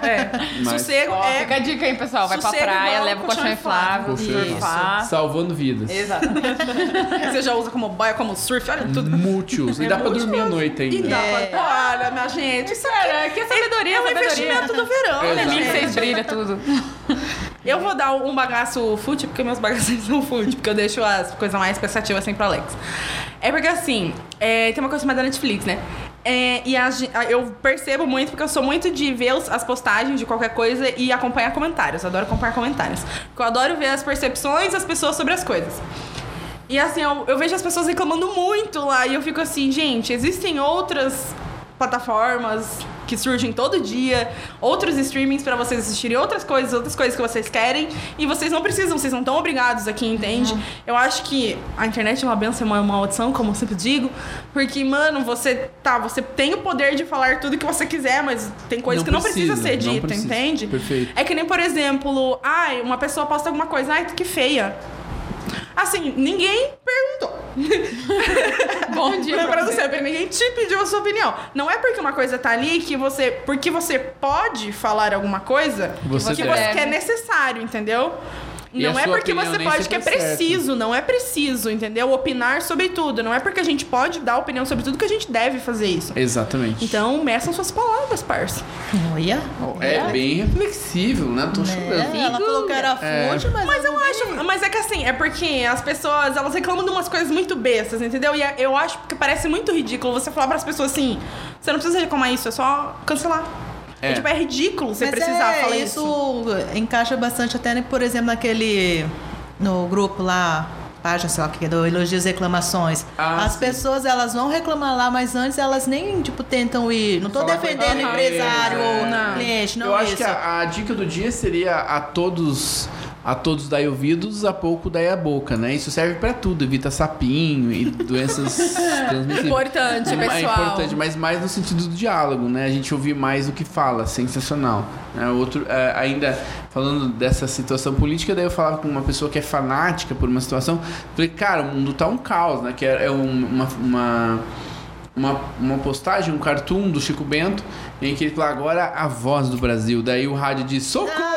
[0.02, 0.30] É.
[0.64, 1.40] Mas- Sossego Ó, é.
[1.40, 2.28] fica a dica aí, pessoal.
[2.28, 4.56] Vai pra Sossego praia, igual leva o colchão inflável, inflável.
[4.58, 5.04] Colchão.
[5.08, 5.90] Salvando vidas.
[5.90, 6.58] Exatamente.
[7.32, 9.10] Você já usa como boia, como surf, olha tudo.
[9.10, 9.78] Múltiplos.
[9.80, 11.08] E dá pra dormir à noite E ainda.
[11.08, 11.46] dá É.
[11.46, 11.90] pra.
[11.94, 14.28] Olha, minha gente, isso aqui Cara, que sabedoria, é um sabedoria.
[14.44, 15.48] investimento do verão, né, Exato.
[15.50, 15.78] Mim que gente?
[15.78, 16.58] vocês brilham tudo.
[17.64, 21.30] Eu vou dar um bagaço fútil, porque meus bagaços são fútil, porque eu deixo as
[21.34, 22.76] coisas mais pensativas sempre pro Alex.
[23.40, 25.78] É porque assim, é, tem uma coisa chamada Netflix, né?
[26.24, 26.88] É, e a
[27.28, 30.88] eu percebo muito, porque eu sou muito de ver os- as postagens de qualquer coisa
[30.96, 32.02] e acompanhar comentários.
[32.02, 33.00] Eu adoro acompanhar comentários.
[33.28, 35.74] Porque eu adoro ver as percepções das pessoas sobre as coisas.
[36.66, 40.14] E assim, eu, eu vejo as pessoas reclamando muito lá e eu fico assim, gente,
[40.14, 41.34] existem outras
[41.78, 44.30] plataformas que surgem todo dia,
[44.60, 47.88] outros streamings pra vocês assistirem outras coisas, outras coisas que vocês querem,
[48.18, 50.56] e vocês não precisam, vocês não estão obrigados aqui, entende?
[50.86, 54.10] Eu acho que a internet é uma benção, é uma maldição, como eu sempre digo,
[54.52, 58.50] porque, mano, você tá, você tem o poder de falar tudo que você quiser, mas
[58.68, 60.26] tem coisa Não que não precisa, ser dita, precisa.
[60.26, 60.66] entende?
[60.66, 61.12] Perfeito.
[61.16, 64.76] É que nem, por exemplo, ai, uma pessoa posta alguma coisa, ai, que feia.
[65.76, 67.38] Assim, ninguém perguntou.
[68.94, 69.82] Bom dia pra Lembrando você.
[69.82, 71.34] sempre, ninguém te pediu a sua opinião.
[71.54, 73.30] Não é porque uma coisa tá ali que você.
[73.30, 76.56] Porque você pode falar alguma coisa Você que, deve.
[76.56, 78.14] você, que é necessário, entendeu?
[78.74, 82.12] E Não é porque você pode, que é é preciso, não é preciso, entendeu?
[82.12, 83.22] Opinar sobre tudo.
[83.22, 85.86] Não é porque a gente pode dar opinião sobre tudo que a gente deve fazer
[85.86, 86.12] isso.
[86.16, 86.84] Exatamente.
[86.84, 88.64] Então, meçam suas palavras, parça.
[89.14, 89.40] Olha.
[89.80, 91.48] é bem reflexível, né?
[91.54, 91.66] Tô Né?
[91.66, 92.16] chorando.
[92.16, 93.28] Ela falou que era É.
[93.30, 96.84] mas, Mas eu, eu acho, mas é que assim, é porque as pessoas, elas reclamam
[96.84, 98.34] de umas coisas muito bestas, entendeu?
[98.34, 101.20] E é- eu acho que parece muito ridículo você falar pras pessoas assim,
[101.60, 103.44] você não precisa reclamar isso, é só cancelar.
[104.04, 104.14] É, É.
[104.14, 106.00] tipo, é ridículo você mas precisar é, falar isso.
[106.00, 106.76] isso.
[106.78, 109.06] encaixa bastante até, por exemplo, naquele.
[109.58, 110.68] No grupo lá.
[111.02, 113.04] Página, sei lá, que é do Elogios e Reclamações.
[113.18, 113.58] Ah, As sim.
[113.58, 117.20] pessoas, elas vão reclamar lá, mas antes elas nem, tipo, tentam ir.
[117.20, 119.34] Não tô Falar com a defendendo empresário ou não.
[119.34, 120.16] cliente, não Eu acho isso.
[120.16, 122.88] que a, a dica do dia seria a todos
[123.24, 125.74] a todos dai ouvidos, a pouco dai a boca, né?
[125.74, 128.54] Isso serve pra tudo, evita sapinho e doenças
[129.08, 129.46] transmissíveis.
[129.46, 130.52] Importante, É pessoal.
[130.66, 132.66] importante, mas mais no sentido do diálogo, né?
[132.66, 134.84] A gente ouvir mais do que fala, sensacional.
[135.14, 135.28] né?
[135.30, 136.38] Outro, é, ainda
[136.70, 140.40] falando dessa situação política, daí eu falava com uma pessoa que é fanática por uma
[140.40, 140.78] situação,
[141.14, 142.74] falei, cara, o mundo tá um caos, né?
[142.76, 144.40] Que é, é um- uma, uma,
[145.16, 147.64] uma, uma postagem, um cartoon do Chico Bento,
[148.02, 150.02] em que ele fala, agora a voz do Brasil.
[150.02, 151.33] Daí o rádio diz, socorro!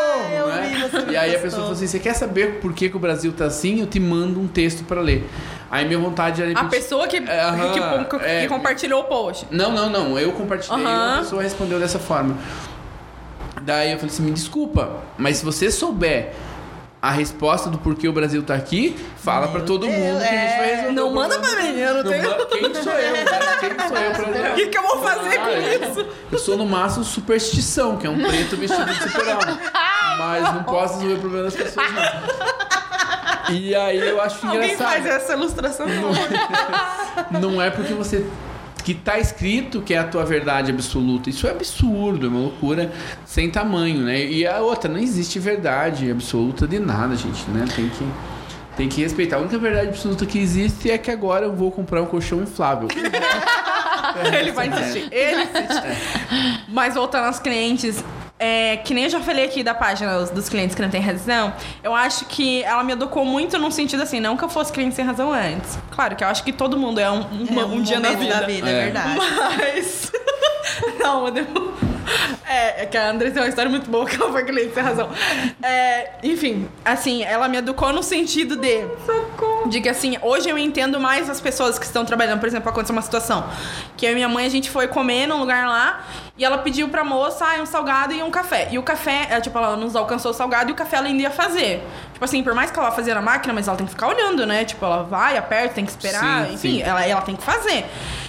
[1.11, 3.45] E aí a pessoa falou assim, você quer saber por que, que o Brasil tá
[3.45, 3.79] assim?
[3.81, 5.27] Eu te mando um texto pra ler.
[5.69, 8.47] Aí minha vontade era A pessoa que, É, aham, que, que é.
[8.47, 9.45] compartilhou o post.
[9.51, 10.17] não, não, não.
[10.19, 12.35] Eu compartilhei e uma pessoa respondeu dessa forma.
[13.61, 16.31] Daí eu falei assim, me desculpa, mas se você souber
[17.01, 20.31] a resposta do porquê o Brasil tá aqui, fala pra todo Deus, mundo que a
[20.31, 20.75] gente vai é.
[20.75, 20.91] resolver.
[20.93, 23.25] Não manda pra mim, eu não tenho- Quem sou eu, né?
[23.59, 26.05] Quem sou eu pra O que, que eu vou fazer Ah, com eu- isso?
[26.31, 29.57] Eu sou no máximo superstição, que é um preto vestido de super-homem.
[30.17, 33.55] Mas não posso resolver o problema das pessoas, não.
[33.55, 34.89] E aí eu acho Alguém engraçado.
[34.89, 35.87] faz essa ilustração?
[37.39, 38.25] Não é porque você
[38.83, 41.29] que tá escrito que é a tua verdade absoluta.
[41.29, 42.89] Isso é absurdo, é uma loucura
[43.25, 44.23] sem tamanho, né?
[44.23, 47.65] E a outra, não existe verdade absoluta de nada, gente, né?
[47.75, 48.07] Tem que
[48.77, 49.37] tem que respeitar.
[49.37, 52.87] A única verdade absoluta que existe é que agora eu vou comprar um colchão inflável.
[54.39, 55.07] Ele vai insistir.
[55.11, 56.63] Ele insiste.
[56.69, 58.03] Mas voltando aos clientes,
[58.39, 61.53] é, que nem eu já falei aqui da página dos, clientes que não tem razão,
[61.83, 64.95] eu acho que ela me educou muito num sentido assim, não que eu fosse cliente
[64.95, 65.77] sem razão antes.
[65.91, 68.35] Claro que eu acho que todo mundo é um, uma- É um, dia na vida.
[68.35, 68.83] da vida, é, É.
[68.85, 69.19] verdade.
[69.57, 70.11] Mas.
[70.99, 71.27] não,
[72.47, 74.83] É, é que a Andressa tem uma história muito boa que ela foi cliente sem
[74.83, 75.09] razão.
[75.61, 78.85] É, enfim, assim, ela me educou no sentido de.
[79.67, 82.39] De que assim, hoje eu entendo mais as pessoas que estão trabalhando.
[82.39, 83.49] Por exemplo, aconteceu uma situação
[83.97, 86.05] que eu e minha mãe a gente foi comer num lugar lá
[86.37, 88.67] e ela pediu pra moça ah, um salgado e um café.
[88.71, 91.23] E o café, é, tipo, ela nos alcançou o salgado e o café ela ainda
[91.23, 91.83] ia fazer.
[92.13, 94.07] Tipo assim, por mais que ela vá fazer na máquina, mas ela tem que ficar
[94.07, 94.63] olhando, né?
[94.63, 96.81] Tipo, ela vai, aperta, tem que esperar, Sim, enfim, sim.
[96.81, 97.85] ela, ela tem que fazer.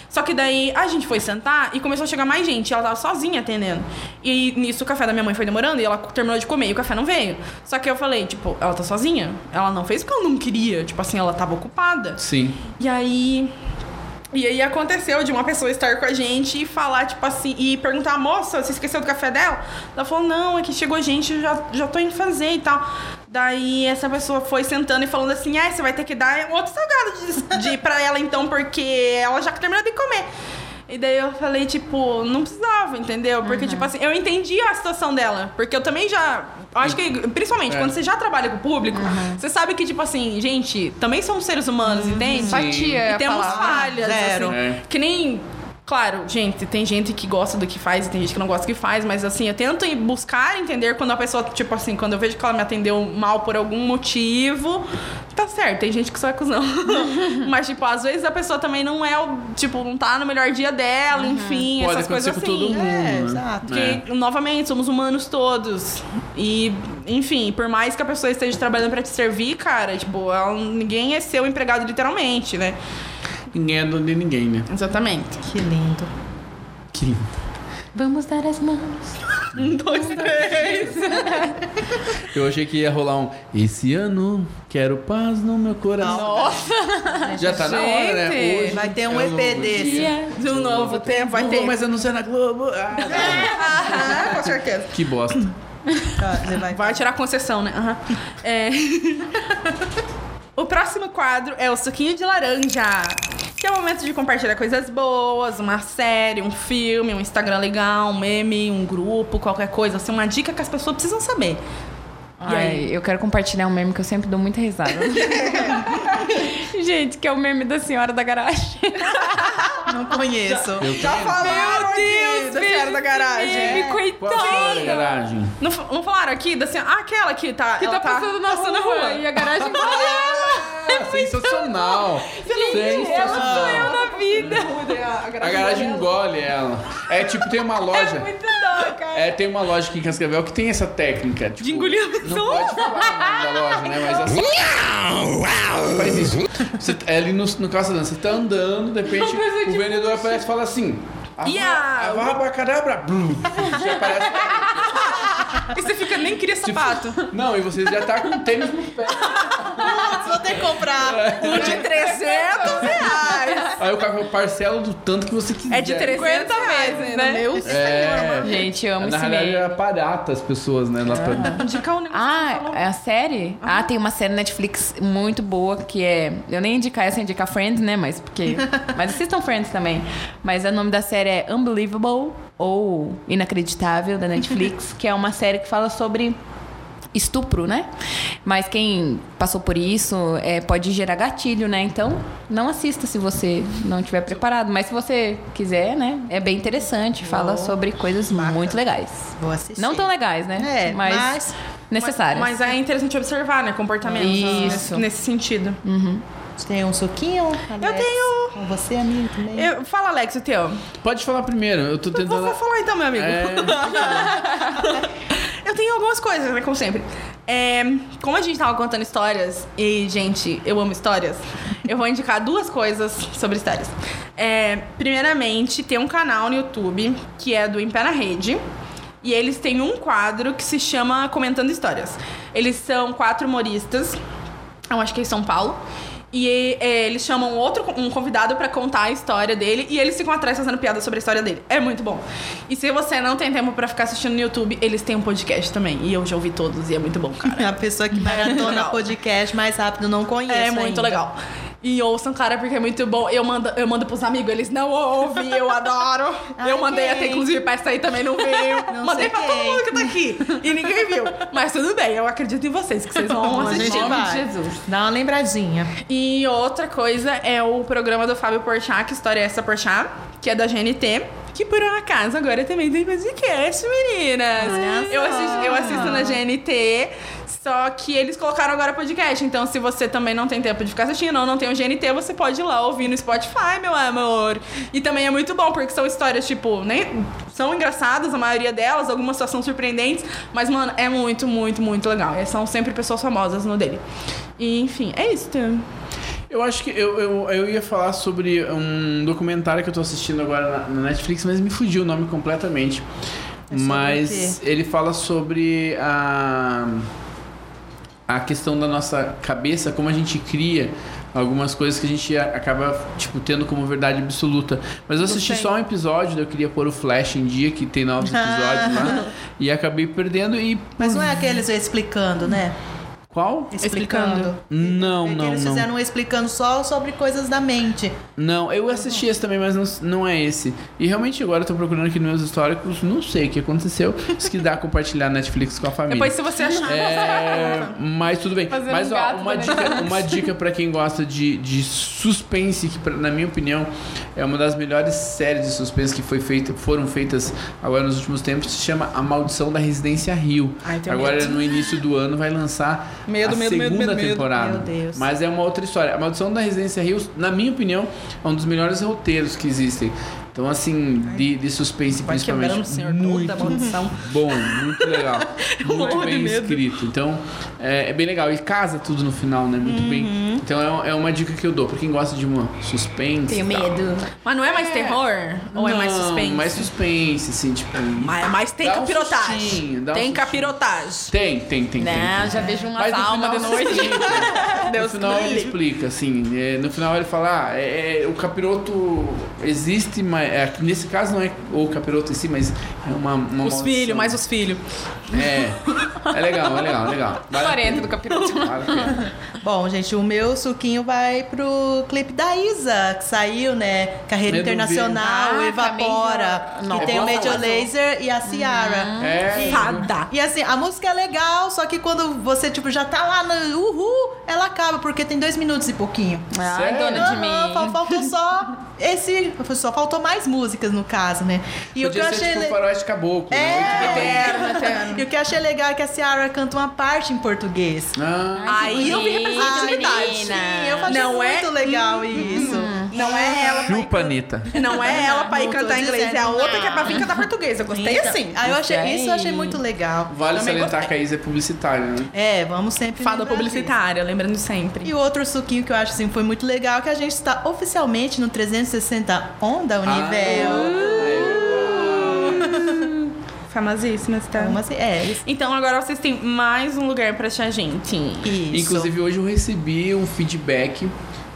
[0.09, 2.71] Só que daí a gente foi sentar e começou a chegar mais gente.
[2.71, 3.85] E ela tava sozinha atendendo.
[4.25, 6.73] E nisso o café da minha mãe foi demorando e ela terminou de comer e
[6.73, 7.37] o café não veio.
[7.65, 9.31] Só que eu falei, tipo, ela tá sozinha?
[9.53, 10.83] Ela não fez porque ela não queria.
[10.83, 12.17] Tipo assim, ela tava ocupada.
[12.17, 12.55] Sim.
[12.81, 13.53] E aí.
[14.33, 17.79] E aí aconteceu de uma pessoa estar com a gente e falar, tipo assim, e
[17.79, 19.65] perguntar, moça, você esqueceu do café dela?
[19.97, 22.87] Ela falou, não, é que chegou gente, eu já, já tô indo fazer e tal.
[23.27, 26.75] Daí essa pessoa foi sentando e falando assim, ah, você vai ter que dar outro
[26.75, 30.25] salgado de, de, pra ela então, porque ela já terminou de comer.
[30.89, 33.43] E daí eu falei, tipo, não precisava, entendeu?
[33.45, 35.53] Porque, tipo assim, eu entendi a situação dela.
[35.55, 36.45] Porque eu também já.
[36.75, 37.79] Acho que, principalmente, É.
[37.79, 38.99] quando você já trabalha com o público,
[39.39, 42.45] você sabe que, tipo assim, gente, também somos seres humanos, entende?
[42.47, 43.67] Empatia E temos palavra.
[43.67, 44.47] falhas, Zero.
[44.49, 44.57] assim.
[44.57, 44.83] É.
[44.89, 45.41] Que nem.
[45.89, 48.67] Claro, gente, tem gente que gosta do que faz e tem gente que não gosta
[48.67, 52.13] do que faz, mas assim, eu tento buscar entender quando a pessoa, tipo assim, quando
[52.13, 54.85] eu vejo que ela me atendeu mal por algum motivo,
[55.35, 56.63] tá certo, tem gente que só é cuzão.
[57.49, 60.51] mas, tipo, às vezes a pessoa também não é o, tipo, não tá no melhor
[60.51, 62.41] dia dela, enfim, Pode essas coisas assim.
[62.41, 62.81] com todo mundo.
[62.81, 63.23] É, né?
[63.25, 63.67] exato.
[63.69, 66.03] Porque, novamente, somos humanos todos.
[66.37, 66.71] E,
[67.07, 71.15] enfim, por mais que a pessoa esteja trabalhando pra te servir, cara, tipo, ela- ninguém
[71.15, 72.75] é seu empregado literalmente, né?
[73.59, 74.65] Ninguém é dono de ninguém, né?
[74.73, 75.39] Exatamente.
[75.39, 76.05] Que lindo.
[76.93, 77.19] Que lindo.
[77.95, 78.79] Vamos dar as mãos.
[79.59, 80.91] Um, dois, três.
[82.37, 83.31] Eu achei que ia rolar um.
[83.53, 86.19] Esse ano quero paz no meu coração.
[86.19, 86.75] Nossa!
[87.39, 88.31] Já tá na hora, né?
[88.31, 89.91] Gente, Hoje vai ter um é EP novo desse.
[89.91, 90.29] dia.
[90.39, 91.57] De um novo tempo, vai Não ter.
[91.57, 92.67] vou mais anunciar na Globo.
[92.67, 92.95] Ah,
[94.29, 94.85] Aham, com certeza.
[94.93, 95.41] que bosta.
[96.21, 96.75] Tá, vai...
[96.75, 97.73] Vai tirar concessão, né?
[97.75, 97.97] Aham.
[98.45, 98.69] É.
[100.59, 102.83] o próximo quadro é o suquinho de laranja.
[103.57, 108.11] Que é o momento de compartilhar coisas boas, uma série, um filme, um Instagram legal,
[108.11, 109.99] um meme, um grupo, qualquer coisa.
[109.99, 111.57] Assim, uma dica que as pessoas precisam saber.
[112.41, 114.93] Ai, eu quero compartilhar um meme que eu sempre dou muita risada.
[116.83, 118.79] Gente, que é o meme da senhora da garagem.
[119.93, 120.71] Não conheço.
[120.71, 121.25] Eu Já também.
[121.27, 123.55] falaram aqui da senhora da garagem.
[123.75, 124.85] Meme, Qual a senhora da coitada.
[124.97, 125.53] garagem?
[125.61, 126.91] Não, não falaram aqui da senhora...
[126.91, 127.79] Ah, aquela que tá...
[127.79, 130.79] Que ela tá passando na passando rua, e a garagem engole ela.
[131.01, 132.23] Ah, sensacional.
[132.73, 134.57] Gente, ela sou eu na vida.
[135.41, 136.85] A garagem engole ela.
[137.11, 138.21] É tipo, tem uma loja.
[138.21, 139.19] Muito dó, cara.
[139.21, 141.51] É, tem uma loja aqui em Cascavel que tem essa técnica.
[141.51, 143.99] Tipo, De engolir a Não pode falar o nome da loja, né?
[144.21, 145.97] Mas é.
[145.97, 146.39] Faz isso.
[146.79, 150.13] Você, é ali no, no calçadão, você tá andando, de repente coisa o de- vendedor
[150.13, 150.99] aparece e fala assim.
[153.07, 153.35] Blum.
[153.85, 154.27] Já aparece.
[155.77, 157.15] E você fica, nem queria Tipo, sapato.
[157.33, 159.07] Não, e você já tá com tênis no pé.
[160.29, 163.77] Vou ter que comprar O de 300 reais.
[163.81, 165.79] Aí o cara falou, parcela do tanto que você quiser.
[165.79, 167.33] É de 300 reais, né?
[167.33, 168.43] Meu É.
[168.47, 169.65] Gente, eu amo Na esse realidade é meio.
[169.65, 171.03] era barata as pessoas, né?
[171.05, 171.65] Lá pra...
[171.65, 172.21] Indicar um negócio.
[172.21, 173.57] Ah, é a série?
[173.63, 176.33] Ah, tem uma série Netflix muito boa que é.
[176.51, 177.97] Eu nem indicar essa, indicar Friends, né?
[177.97, 178.57] Mas porque.
[178.97, 180.03] Mas assistam Friends também.
[180.43, 185.59] Mas o nome da série é Unbelievable ou Inacreditável da Netflix, que é uma série
[185.59, 186.35] que fala sobre
[187.15, 187.87] estupro, né?
[188.45, 191.83] Mas quem passou por isso é, pode gerar gatilho, né?
[191.83, 192.19] Então,
[192.51, 194.71] não assista se você não estiver preparado.
[194.73, 196.21] Mas se você quiser, né?
[196.29, 197.25] É bem interessante.
[197.25, 199.09] Fala sobre coisas muito legais.
[199.41, 199.81] Vou assistir.
[199.81, 200.89] Não tão legais, né?
[200.89, 201.55] É, mas, mas-
[201.91, 202.41] necessárias.
[202.41, 203.73] Mas é interessante observar, né?
[203.73, 204.29] Comportamentos.
[204.31, 204.61] Isso.
[204.65, 205.75] Nesse, nesse sentido.
[206.67, 207.47] Tem um suquinho?
[207.47, 208.05] Alex?
[208.05, 208.51] tenho.
[208.53, 209.61] Com você, amigo, também?
[209.61, 210.71] Eu, fala, Alex, o teu.
[211.03, 212.43] Pode falar primeiro, eu tô Vou, tentando...
[212.43, 213.25] vou falar então, meu amigo.
[213.25, 213.55] É,
[215.69, 216.63] Eu tenho algumas coisas, né?
[216.63, 217.03] Como sempre.
[217.47, 217.85] É,
[218.23, 221.37] como a gente tava contando histórias, e, gente, eu amo histórias,
[221.87, 223.87] eu vou indicar duas coisas sobre histórias.
[224.35, 228.59] É, primeiramente, tem um canal no YouTube que é do Em Pé na Rede.
[229.23, 232.17] E eles têm um quadro que se chama Comentando Histórias.
[232.55, 234.15] Eles são quatro humoristas,
[234.89, 235.77] eu acho que é em São Paulo.
[236.33, 240.33] E é, eles chamam outro um convidado pra contar a história dele e eles ficam
[240.33, 241.63] atrás fazendo piada sobre a história dele.
[241.69, 242.21] É muito bom.
[242.69, 245.73] E se você não tem tempo pra ficar assistindo no YouTube, eles têm um podcast
[245.73, 245.99] também.
[246.03, 247.69] E eu já ouvi todos e é muito bom, cara.
[247.69, 251.03] A pessoa que maratona podcast mais rápido não conhece É muito ainda.
[251.03, 251.37] legal.
[251.81, 253.31] E ouçam, cara, porque é muito bom.
[253.31, 256.35] Eu mando, eu mando pros amigos, eles não ouvem, eu adoro.
[256.59, 257.13] Ai, eu mandei quem?
[257.13, 258.85] até, inclusive, pra essa aí também não veio.
[258.93, 259.71] Não mandei pra todo quem.
[259.71, 260.39] mundo que tá aqui.
[260.65, 261.25] E ninguém viu.
[261.53, 263.93] Mas tudo bem, eu acredito em vocês, que vocês vão A assistir.
[263.93, 264.33] gente nome de.
[264.33, 264.81] Jesus.
[264.89, 265.87] Dá uma lembradinha.
[266.11, 270.09] E outra coisa é o programa do Fábio Porchat, que história é essa Porchat,
[270.43, 271.23] que é da GNT.
[271.59, 274.73] Que por um acaso agora também tem podcast, meninas.
[274.73, 277.09] Olha Eu assisto, eu assisto na GNT,
[277.49, 279.45] só que eles colocaram agora podcast.
[279.45, 282.13] Então, se você também não tem tempo de ficar assistindo ou não tem o GNT,
[282.13, 284.61] você pode ir lá ouvir no Spotify, meu amor.
[284.93, 289.11] E também é muito bom, porque são histórias, tipo, nem são engraçadas, a maioria delas,
[289.11, 292.37] algumas só são surpreendentes, mas, mano, é muito, muito, muito legal.
[292.41, 293.99] E são sempre pessoas famosas no dele.
[294.61, 295.51] E, enfim, é isso.
[296.51, 300.41] Eu acho que eu, eu, eu ia falar sobre um documentário que eu tô assistindo
[300.41, 303.03] agora na, na Netflix, mas me fugiu o nome completamente.
[303.71, 306.89] É mas ele fala sobre a,
[308.27, 310.91] a questão da nossa cabeça, como a gente cria
[311.35, 314.81] algumas coisas que a gente acaba tipo tendo como verdade absoluta.
[315.07, 318.07] Mas eu assisti só um episódio, eu queria pôr o Flash em dia, que tem
[318.07, 319.27] novos episódios lá,
[319.61, 322.75] e acabei perdendo e Mas não é aqueles explicando, né?
[323.29, 323.69] Qual?
[323.73, 324.57] Explicando.
[324.71, 325.73] Não, É que não, eles não.
[325.75, 328.11] fizeram um explicando só sobre coisas da mente.
[328.37, 330.73] Não, eu assisti esse também, mas não, não é esse.
[330.99, 334.15] E realmente agora eu tô procurando aqui nos meus históricos, não sei o que aconteceu.
[334.39, 336.15] Se que dá compartilhar Netflix com a família.
[336.17, 336.91] Depois, se você achar.
[336.91, 338.67] É, mas tudo bem.
[338.69, 342.99] Fazendo Mas um ó, uma dica, uma dica para quem gosta de, de suspense, que
[342.99, 343.87] pra- na minha opinião
[344.37, 347.53] é uma das melhores séries de suspense que foi feita, foram feitas
[347.83, 350.75] agora nos últimos tempos, se chama A Maldição da Residência Rio.
[350.85, 351.51] Ai, agora medo.
[351.55, 354.29] no início do ano vai lançar Medo, a medo, medo, segunda medo, medo.
[354.31, 354.73] temporada.
[354.85, 355.19] Meu Deus.
[355.19, 356.15] Mas é uma outra história.
[356.15, 358.09] A Maldição da Residência Rio, na minha opinião,
[358.45, 360.13] é um dos melhores roteiros que existem.
[360.59, 362.89] Então, assim, de, de suspense Vai principalmente.
[362.89, 364.11] senhor muito toda a maldição.
[364.33, 364.51] bom,
[364.83, 365.39] muito legal.
[365.87, 367.05] muito bem escrito.
[367.05, 367.39] Então,
[367.79, 368.53] é, é bem legal.
[368.53, 369.79] E casa tudo no final, né?
[369.79, 370.11] Muito Uhum.
[370.11, 370.55] bem.
[370.57, 373.55] Então, é, é uma dica que eu dou pra quem gosta de uma suspense.
[373.55, 373.91] Tenho tal.
[373.93, 374.17] medo.
[374.45, 375.31] Mas não é mais terror?
[375.77, 376.53] Ou é mais Não, suspense?
[376.53, 377.97] Mais suspense, assim, tipo.
[378.25, 379.61] Mas, mas tem um capirotagem.
[379.61, 381.11] sustinho, um tem capirotagem.
[381.31, 382.03] Tem, tem, tem.
[382.03, 382.51] Não, tem.
[382.51, 384.11] já vejo umas no almas de noite.
[384.91, 386.59] Deus no final ele explica, assim.
[386.59, 389.29] é, no final ele fala, ah, é, é, o capiroto
[389.63, 392.73] existe, mas é, nesse caso não é o capiroto em si, mas
[393.07, 394.79] é uma, uma Os filhos, mais os filhos.
[395.33, 395.71] É,
[396.37, 397.47] é legal, é legal, é legal.
[397.51, 398.03] Vale a 40 pena.
[398.03, 398.55] do capiroto.
[398.55, 399.33] Vale.
[399.63, 404.07] Bom, gente, o meu suquinho vai pro clipe da Isa, que saiu, né?
[404.29, 405.25] Carreira Internacional.
[405.59, 406.73] Ah, Evapora.
[406.81, 407.25] também Que tem o.
[407.27, 408.97] Major Laser e a Ciara.
[409.25, 409.69] É.
[409.71, 410.29] Fada.
[410.33, 413.79] E assim, a música é legal, só que quando você, tipo, já tá lá no
[413.79, 416.43] uhul, ela acaba, porque tem dois minutos e pouquinho.
[416.59, 416.99] Ai, Sério?
[416.99, 417.75] dona de mim.
[417.75, 418.67] fal- faltou só
[418.99, 419.53] esse.
[419.75, 421.61] Só faltou mais músicas, no caso, né?
[421.95, 422.49] E o que Podia eu ser achei.
[422.49, 423.57] tipo le- faroeste caboclo, É.
[423.57, 424.13] né?
[424.17, 425.19] Eterno, eterno.
[425.19, 428.13] E o que eu achei legal é que a Ciara canta uma parte em português.
[428.21, 430.27] Ah, Aí eu vi representatividade.
[430.33, 430.55] menina.
[430.55, 431.53] Sim, eu achei Não é?
[431.53, 432.79] muito legal isso.
[433.19, 434.63] Não é ela pra ir, chupa, Anitta.
[434.81, 437.27] não é ela pra ir cantar inglês, é a outra que é pra vir nada.
[437.27, 437.81] cantar português.
[437.81, 438.53] Eu gostei Então, assim.
[438.55, 439.17] Aí eu achei, Gostei.
[439.17, 440.31] isso eu achei muito legal.
[440.37, 441.09] Vale Também salientar gostei.
[441.09, 442.25] que a Isa é publicitária, né?
[442.33, 443.25] É, vamos sempre.
[443.25, 444.67] Fada publicitária, lembrando disso.
[444.67, 445.09] sempre.
[445.09, 447.63] E o outro suquinho que eu acho assim foi muito legal que a gente está
[447.65, 450.15] oficialmente no 360 Onda Univel.
[450.23, 451.48] Ah, é verdade.
[453.83, 454.61] Famosíssimas, tá?
[454.63, 458.17] Algumas, é, Então agora vocês têm mais um lugar pra achar gente.
[458.17, 458.77] isso.
[458.77, 461.09] Inclusive, hoje eu recebi um feedback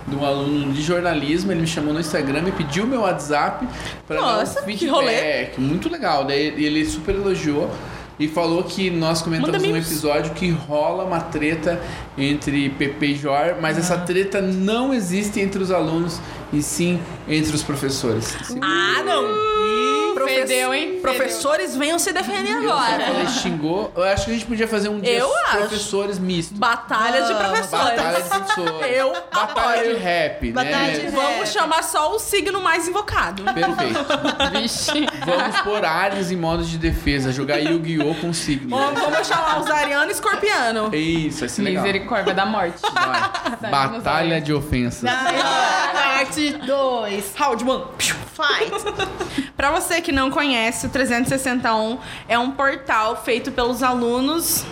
[0.07, 1.51] de um aluno de jornalismo.
[1.53, 3.67] Ele me chamou no Instagram e pediu meu WhatsApp
[4.07, 4.91] para dar Nossa, um que feedback.
[4.91, 5.49] rolê.
[5.59, 6.25] Muito legal.
[6.25, 7.71] Daí ele super elogiou.
[8.19, 9.87] E falou que nós comentamos num mimos.
[9.91, 11.81] episódio que rola uma treta
[12.17, 13.99] entre Pepe e Jor, mas essa Ah.
[13.99, 16.21] treta não existe entre os alunos
[16.53, 18.37] e sim entre os professores.
[18.61, 19.92] Ah, não!
[20.15, 20.99] Profes- Fedeu, hein?
[21.01, 23.05] Professores venham se defender agora.
[23.07, 23.93] falei, xingou.
[23.97, 25.57] Eu acho que a gente podia fazer um dia Eu acho.
[25.59, 26.59] professores mistos.
[26.59, 27.49] Batalha de Vamos.
[27.49, 27.97] professores.
[27.97, 28.97] Batalha de professores.
[28.97, 30.91] Eu Batalha de rap, Batalha né?
[30.93, 31.11] de rap.
[31.15, 33.43] Vamos chamar só o signo mais invocado.
[33.45, 33.99] Perfeito.
[34.61, 35.07] Vixe.
[35.25, 38.15] Vamos pôr áreas em modos de defesa, jogar Yu-Gi-Oh!
[38.17, 38.77] com signo.
[38.77, 40.95] Vamos vamos chamar os ariano e escorpiano.
[40.95, 41.83] Isso, legal.
[41.85, 42.77] Misericórdia da morte.
[42.93, 43.61] Vai.
[43.71, 45.11] Batalha de ofensas.
[45.93, 47.35] Parte 2.
[47.37, 47.85] Round one.
[48.33, 48.73] Fight.
[49.57, 54.65] Pra você que não conhece, o 361 é um portal feito pelos alunos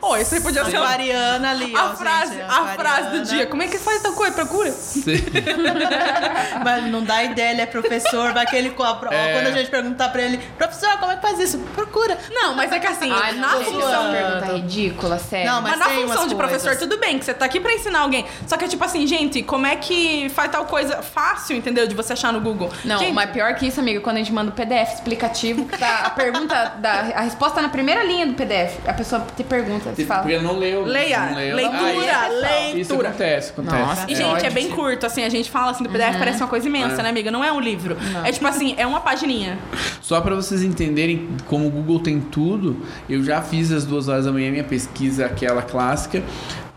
[0.00, 3.24] Ó, isso aí podia ser a, Aquariana ali, ó, a gente, frase, a frase do
[3.24, 3.46] dia.
[3.46, 4.32] Como é que faz tal coisa?
[4.34, 4.72] Procura.
[6.64, 8.72] Mas não dá ideia, ele é professor, vai que ele.
[8.76, 9.32] Ó, É.
[9.34, 11.61] Quando a gente perguntar pra ele, professor, como é que faz isso?
[11.74, 12.18] Procura.
[12.30, 14.12] Não, mas é que assim, Ai, na não, gente, função.
[14.12, 15.50] pergunta é ridícula, sério.
[15.50, 16.82] Não, Mas, Mas na função umas de professor, coisas.
[16.88, 18.24] tudo bem, que você tá aqui pra ensinar alguém.
[18.46, 21.86] Só que é tipo assim, gente, como é que faz tal coisa fácil, entendeu?
[21.86, 22.70] De você achar no Google.
[22.84, 26.00] Não, gente, mas pior que isso, amiga, quando a gente manda o PDF explicativo, tá
[26.04, 28.78] a pergunta, da, a resposta tá na primeira linha do PDF.
[28.86, 30.22] A pessoa te pergunta, você fala.
[30.22, 30.84] Porque não leu.
[30.84, 31.56] Leia, não leu.
[31.56, 32.80] leitura, Ah, isso- leitura.
[32.80, 33.78] Isso acontece, acontece.
[33.82, 34.16] Nossa, E, É.
[34.16, 34.52] gente, é ódio.
[34.52, 37.02] bem curto, assim, a gente fala assim do PDF, parece uma coisa imensa, É.
[37.02, 37.30] né, amiga?
[37.30, 37.96] Não é um livro.
[38.24, 39.58] É tipo assim, é uma pagininha.
[40.00, 42.78] Só pra vocês entenderem como o Google tem tudo,
[43.10, 46.22] eu já fiz às duas horas da manhã minha pesquisa, aquela clássica,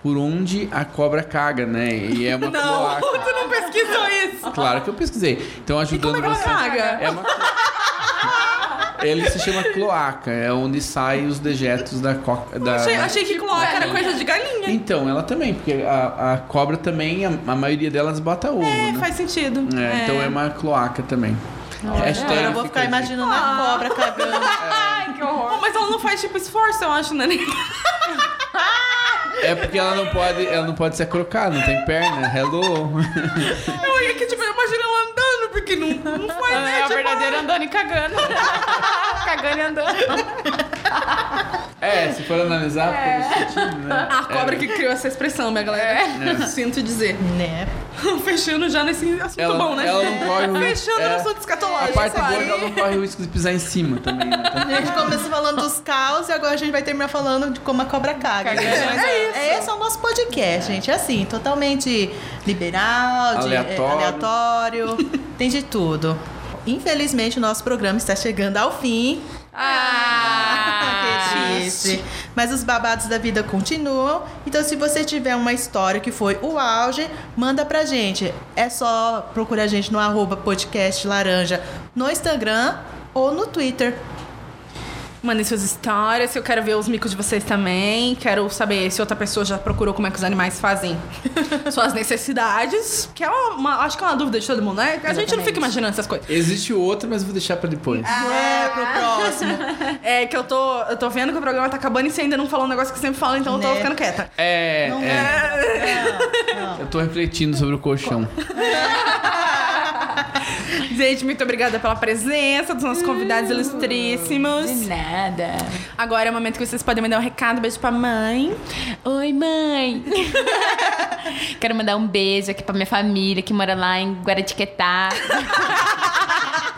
[0.03, 1.95] por onde a cobra caga, né?
[1.95, 3.01] E é uma Não, cloaca.
[3.23, 4.51] tu não pesquisou isso.
[4.51, 5.41] Claro que eu pesquisei.
[5.63, 6.67] Então ajudando como é que ela você.
[6.67, 6.84] caga?
[7.01, 7.23] É uma
[9.01, 12.59] Ele se chama cloaca, é onde saem os dejetos da coca.
[12.59, 12.76] Da...
[12.76, 14.69] Achei, achei que cloaca era coisa de galinha.
[14.71, 18.91] Então, ela também, porque a, a cobra também, a, a maioria delas bota ovo, É,
[18.91, 18.97] né?
[18.99, 19.61] faz sentido.
[19.80, 21.38] É, Então é uma cloaca também.
[21.84, 24.45] Hashtag Agora eu vou fica ficar imaginando a cobra cagando.
[24.71, 25.53] Ai, que horror.
[25.53, 27.28] Oh, mas ela não faz tipo esforço, eu acho, né?
[29.41, 32.32] É porque ela não pode, ela não pode se acrocar, não tem perna.
[32.36, 32.91] Hello.
[33.84, 36.71] Eu ia que, tipo, eu imagino ela andando, porque não, não faz, né?
[36.71, 38.15] É a tipo, verdadeira andando e cagando.
[39.26, 40.74] cagando e andando.
[41.82, 44.08] É, se for analisar esse sentido, né?
[44.10, 46.00] A cobra que criou essa expressão, minha galera.
[46.00, 46.46] É.
[46.48, 47.16] Sinto dizer.
[47.38, 47.68] né?
[48.24, 49.86] Fechando já nesse assunto Ela, bom, né?
[49.88, 50.86] ela não corre o risco.
[50.86, 51.94] Fechando é, no assunto A escatológico.
[51.94, 54.44] parte boa é que ela não corre o risco de pisar em cima também, né?
[54.48, 57.60] Então, A gente começou falando dos caos e agora a gente vai terminar falando de
[57.60, 58.50] como a cobra caga.
[58.56, 58.62] Caga.
[58.62, 58.86] né?
[58.86, 59.38] Mas É isso.
[59.38, 60.90] é, esse é o nosso podcast, gente.
[60.90, 62.10] É assim, totalmente
[62.48, 63.84] liberal, de, Aleatório.
[63.84, 64.98] é, aleatório
[65.38, 66.18] tem de tudo.
[66.66, 69.22] Infelizmente, o nosso programa está chegando ao fim.
[69.54, 72.04] Ah, que triste.
[72.36, 74.24] Mas os babados da vida continuam.
[74.46, 78.34] Então, se você tiver uma história que foi o auge, manda pra gente.
[78.56, 81.62] É só procurar a gente no arroba podcast laranja
[81.96, 82.76] no Instagram
[83.14, 83.98] ou no Twitter.
[85.26, 88.13] Mandem suas histórias, eu quero ver os micos de vocês também.
[88.15, 90.95] Quero saber se outra pessoa já procurou como é que os animais fazem
[91.71, 93.09] suas necessidades.
[93.15, 95.01] Que é uma, uma- acho que é uma dúvida de todo mundo, né?
[95.03, 96.30] A gente não fica imaginando essas coisas.
[96.30, 98.05] existe outra, mas eu vou deixar pra depois.
[98.05, 99.57] É, pro próximo.
[100.03, 102.38] É que eu tô, eu tô vendo que o programa tá acabando e você ainda
[102.38, 103.76] não falou um negócio que sempre fala, então eu tô Né?
[103.78, 104.30] ficando quieta.
[104.38, 106.53] É, Não é.
[106.55, 106.76] Não, não.
[106.86, 108.28] Eu tô refletindo sobre o colchão.
[110.95, 114.67] Gente, muito obrigada pela presença dos nossos convidados ilustríssimos.
[114.67, 115.55] De nada.
[115.97, 118.55] Agora é o momento que vocês podem mandar um recado, beijo pra mãe.
[119.03, 120.03] Oi, mãe.
[121.59, 125.09] Quero mandar um beijo aqui pra minha família que mora lá em Guaratiquetá.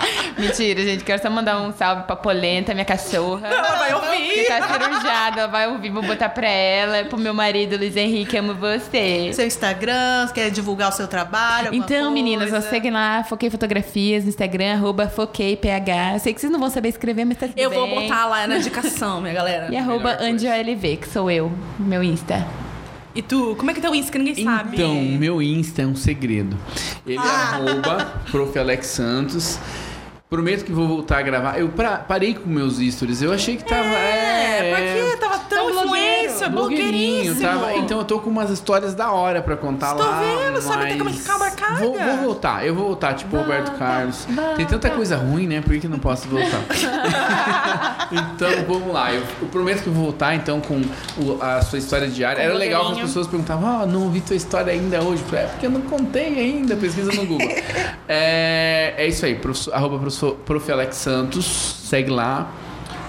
[0.37, 1.03] Mentira, gente.
[1.03, 3.47] Quero só mandar um salve pra Polenta, minha cachorra.
[3.47, 4.47] Ela vai Que ouvir.
[4.47, 8.53] tá cirurgiada, ela vai ouvir, vou botar pra ela, pro meu marido Luiz Henrique, amo
[8.53, 9.31] você.
[9.33, 11.73] Seu Instagram, quer divulgar o seu trabalho?
[11.73, 16.13] Então, meninas, ó, seguem lá, Foquei Fotografias no Instagram, arroba FoqueiPH.
[16.13, 18.01] Eu sei que vocês não vão saber escrever, mas tá tudo Eu vou bem.
[18.07, 19.67] botar lá na indicação, minha galera.
[19.73, 20.17] E arroba.
[20.21, 22.45] AngelLV, que sou eu, meu Insta.
[23.15, 24.75] E tu, como é que tá o Insta que ninguém sabe?
[24.77, 26.55] Então, o meu Insta é um segredo.
[27.05, 28.59] Ele é arroba prof.
[28.59, 29.59] Alex Santos.
[30.29, 31.57] Prometo que vou voltar a gravar.
[31.57, 33.21] Eu pra- parei com meus stories.
[33.21, 33.87] Eu achei que tava.
[33.87, 37.39] É, É, porque tava tão influência, blogueirinho.
[37.39, 40.19] Tava, então eu tô com umas histórias da hora pra contar Estou lá.
[40.19, 41.63] vendo, sabe até mas como é que.
[41.79, 44.27] Vou, vou voltar, eu vou voltar, tipo o Roberto Carlos.
[44.57, 45.61] Tem tanta coisa ruim, né?
[45.61, 46.61] Por que, que eu não posso voltar?
[48.11, 49.13] então, vamos lá.
[49.13, 50.81] Eu, eu prometo que eu vou voltar, então, com
[51.21, 52.37] o- a sua história diária.
[52.43, 55.23] Com Era legal que as pessoas perguntavam, ó, não ouvi tua história ainda hoje.
[55.31, 57.47] É porque eu não contei ainda, pesquisa no Google.
[58.09, 60.71] é, é isso aí, prof, arroba prof, prof.
[60.71, 62.49] Alex Santos, segue lá.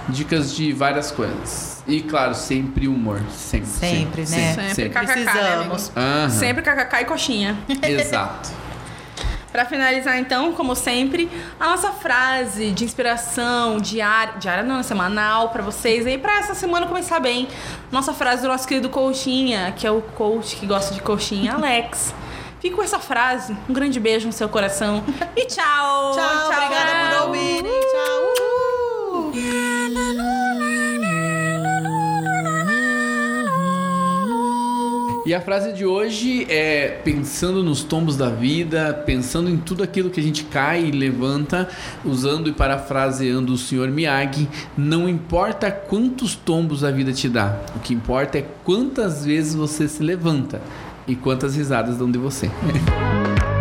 [0.09, 1.83] Dicas de várias coisas.
[1.87, 3.21] E, claro, sempre humor.
[3.31, 3.67] Sempre.
[3.67, 4.27] Sempre, né?
[4.27, 4.89] Sempre, sempre.
[4.91, 5.71] kkk, né, amigo?
[5.71, 5.93] Precisamos.
[5.97, 6.31] Aham.
[6.31, 7.59] Sempre kkk e coxinha.
[7.83, 8.51] Exato.
[9.51, 15.63] Pra finalizar, então, como sempre, a nossa frase de inspiração diária, diária não, semanal pra
[15.63, 17.49] vocês aí, pra essa semana começar bem.
[17.91, 22.15] Nossa frase do nosso querido Coxinha, que é o coach que gosta de coxinha, Alex.
[22.61, 23.57] Fique com essa frase.
[23.69, 25.05] Um grande beijo no seu coração.
[25.37, 26.13] E tchau!
[26.19, 27.81] Tchau, obrigada por ouvirem.
[27.81, 28.19] Tchau.
[29.25, 29.69] Uhul.
[35.29, 40.09] E a frase de hoje é pensando nos tombos da vida, pensando em tudo aquilo
[40.09, 41.69] que a gente cai e levanta,
[42.03, 43.89] usando e parafraseando o Sr.
[43.89, 49.55] Miyagi, não importa quantos tombos a vida te dá, o que importa é quantas vezes
[49.55, 50.63] você se levanta
[51.09, 52.49] e quantas risadas dão de você.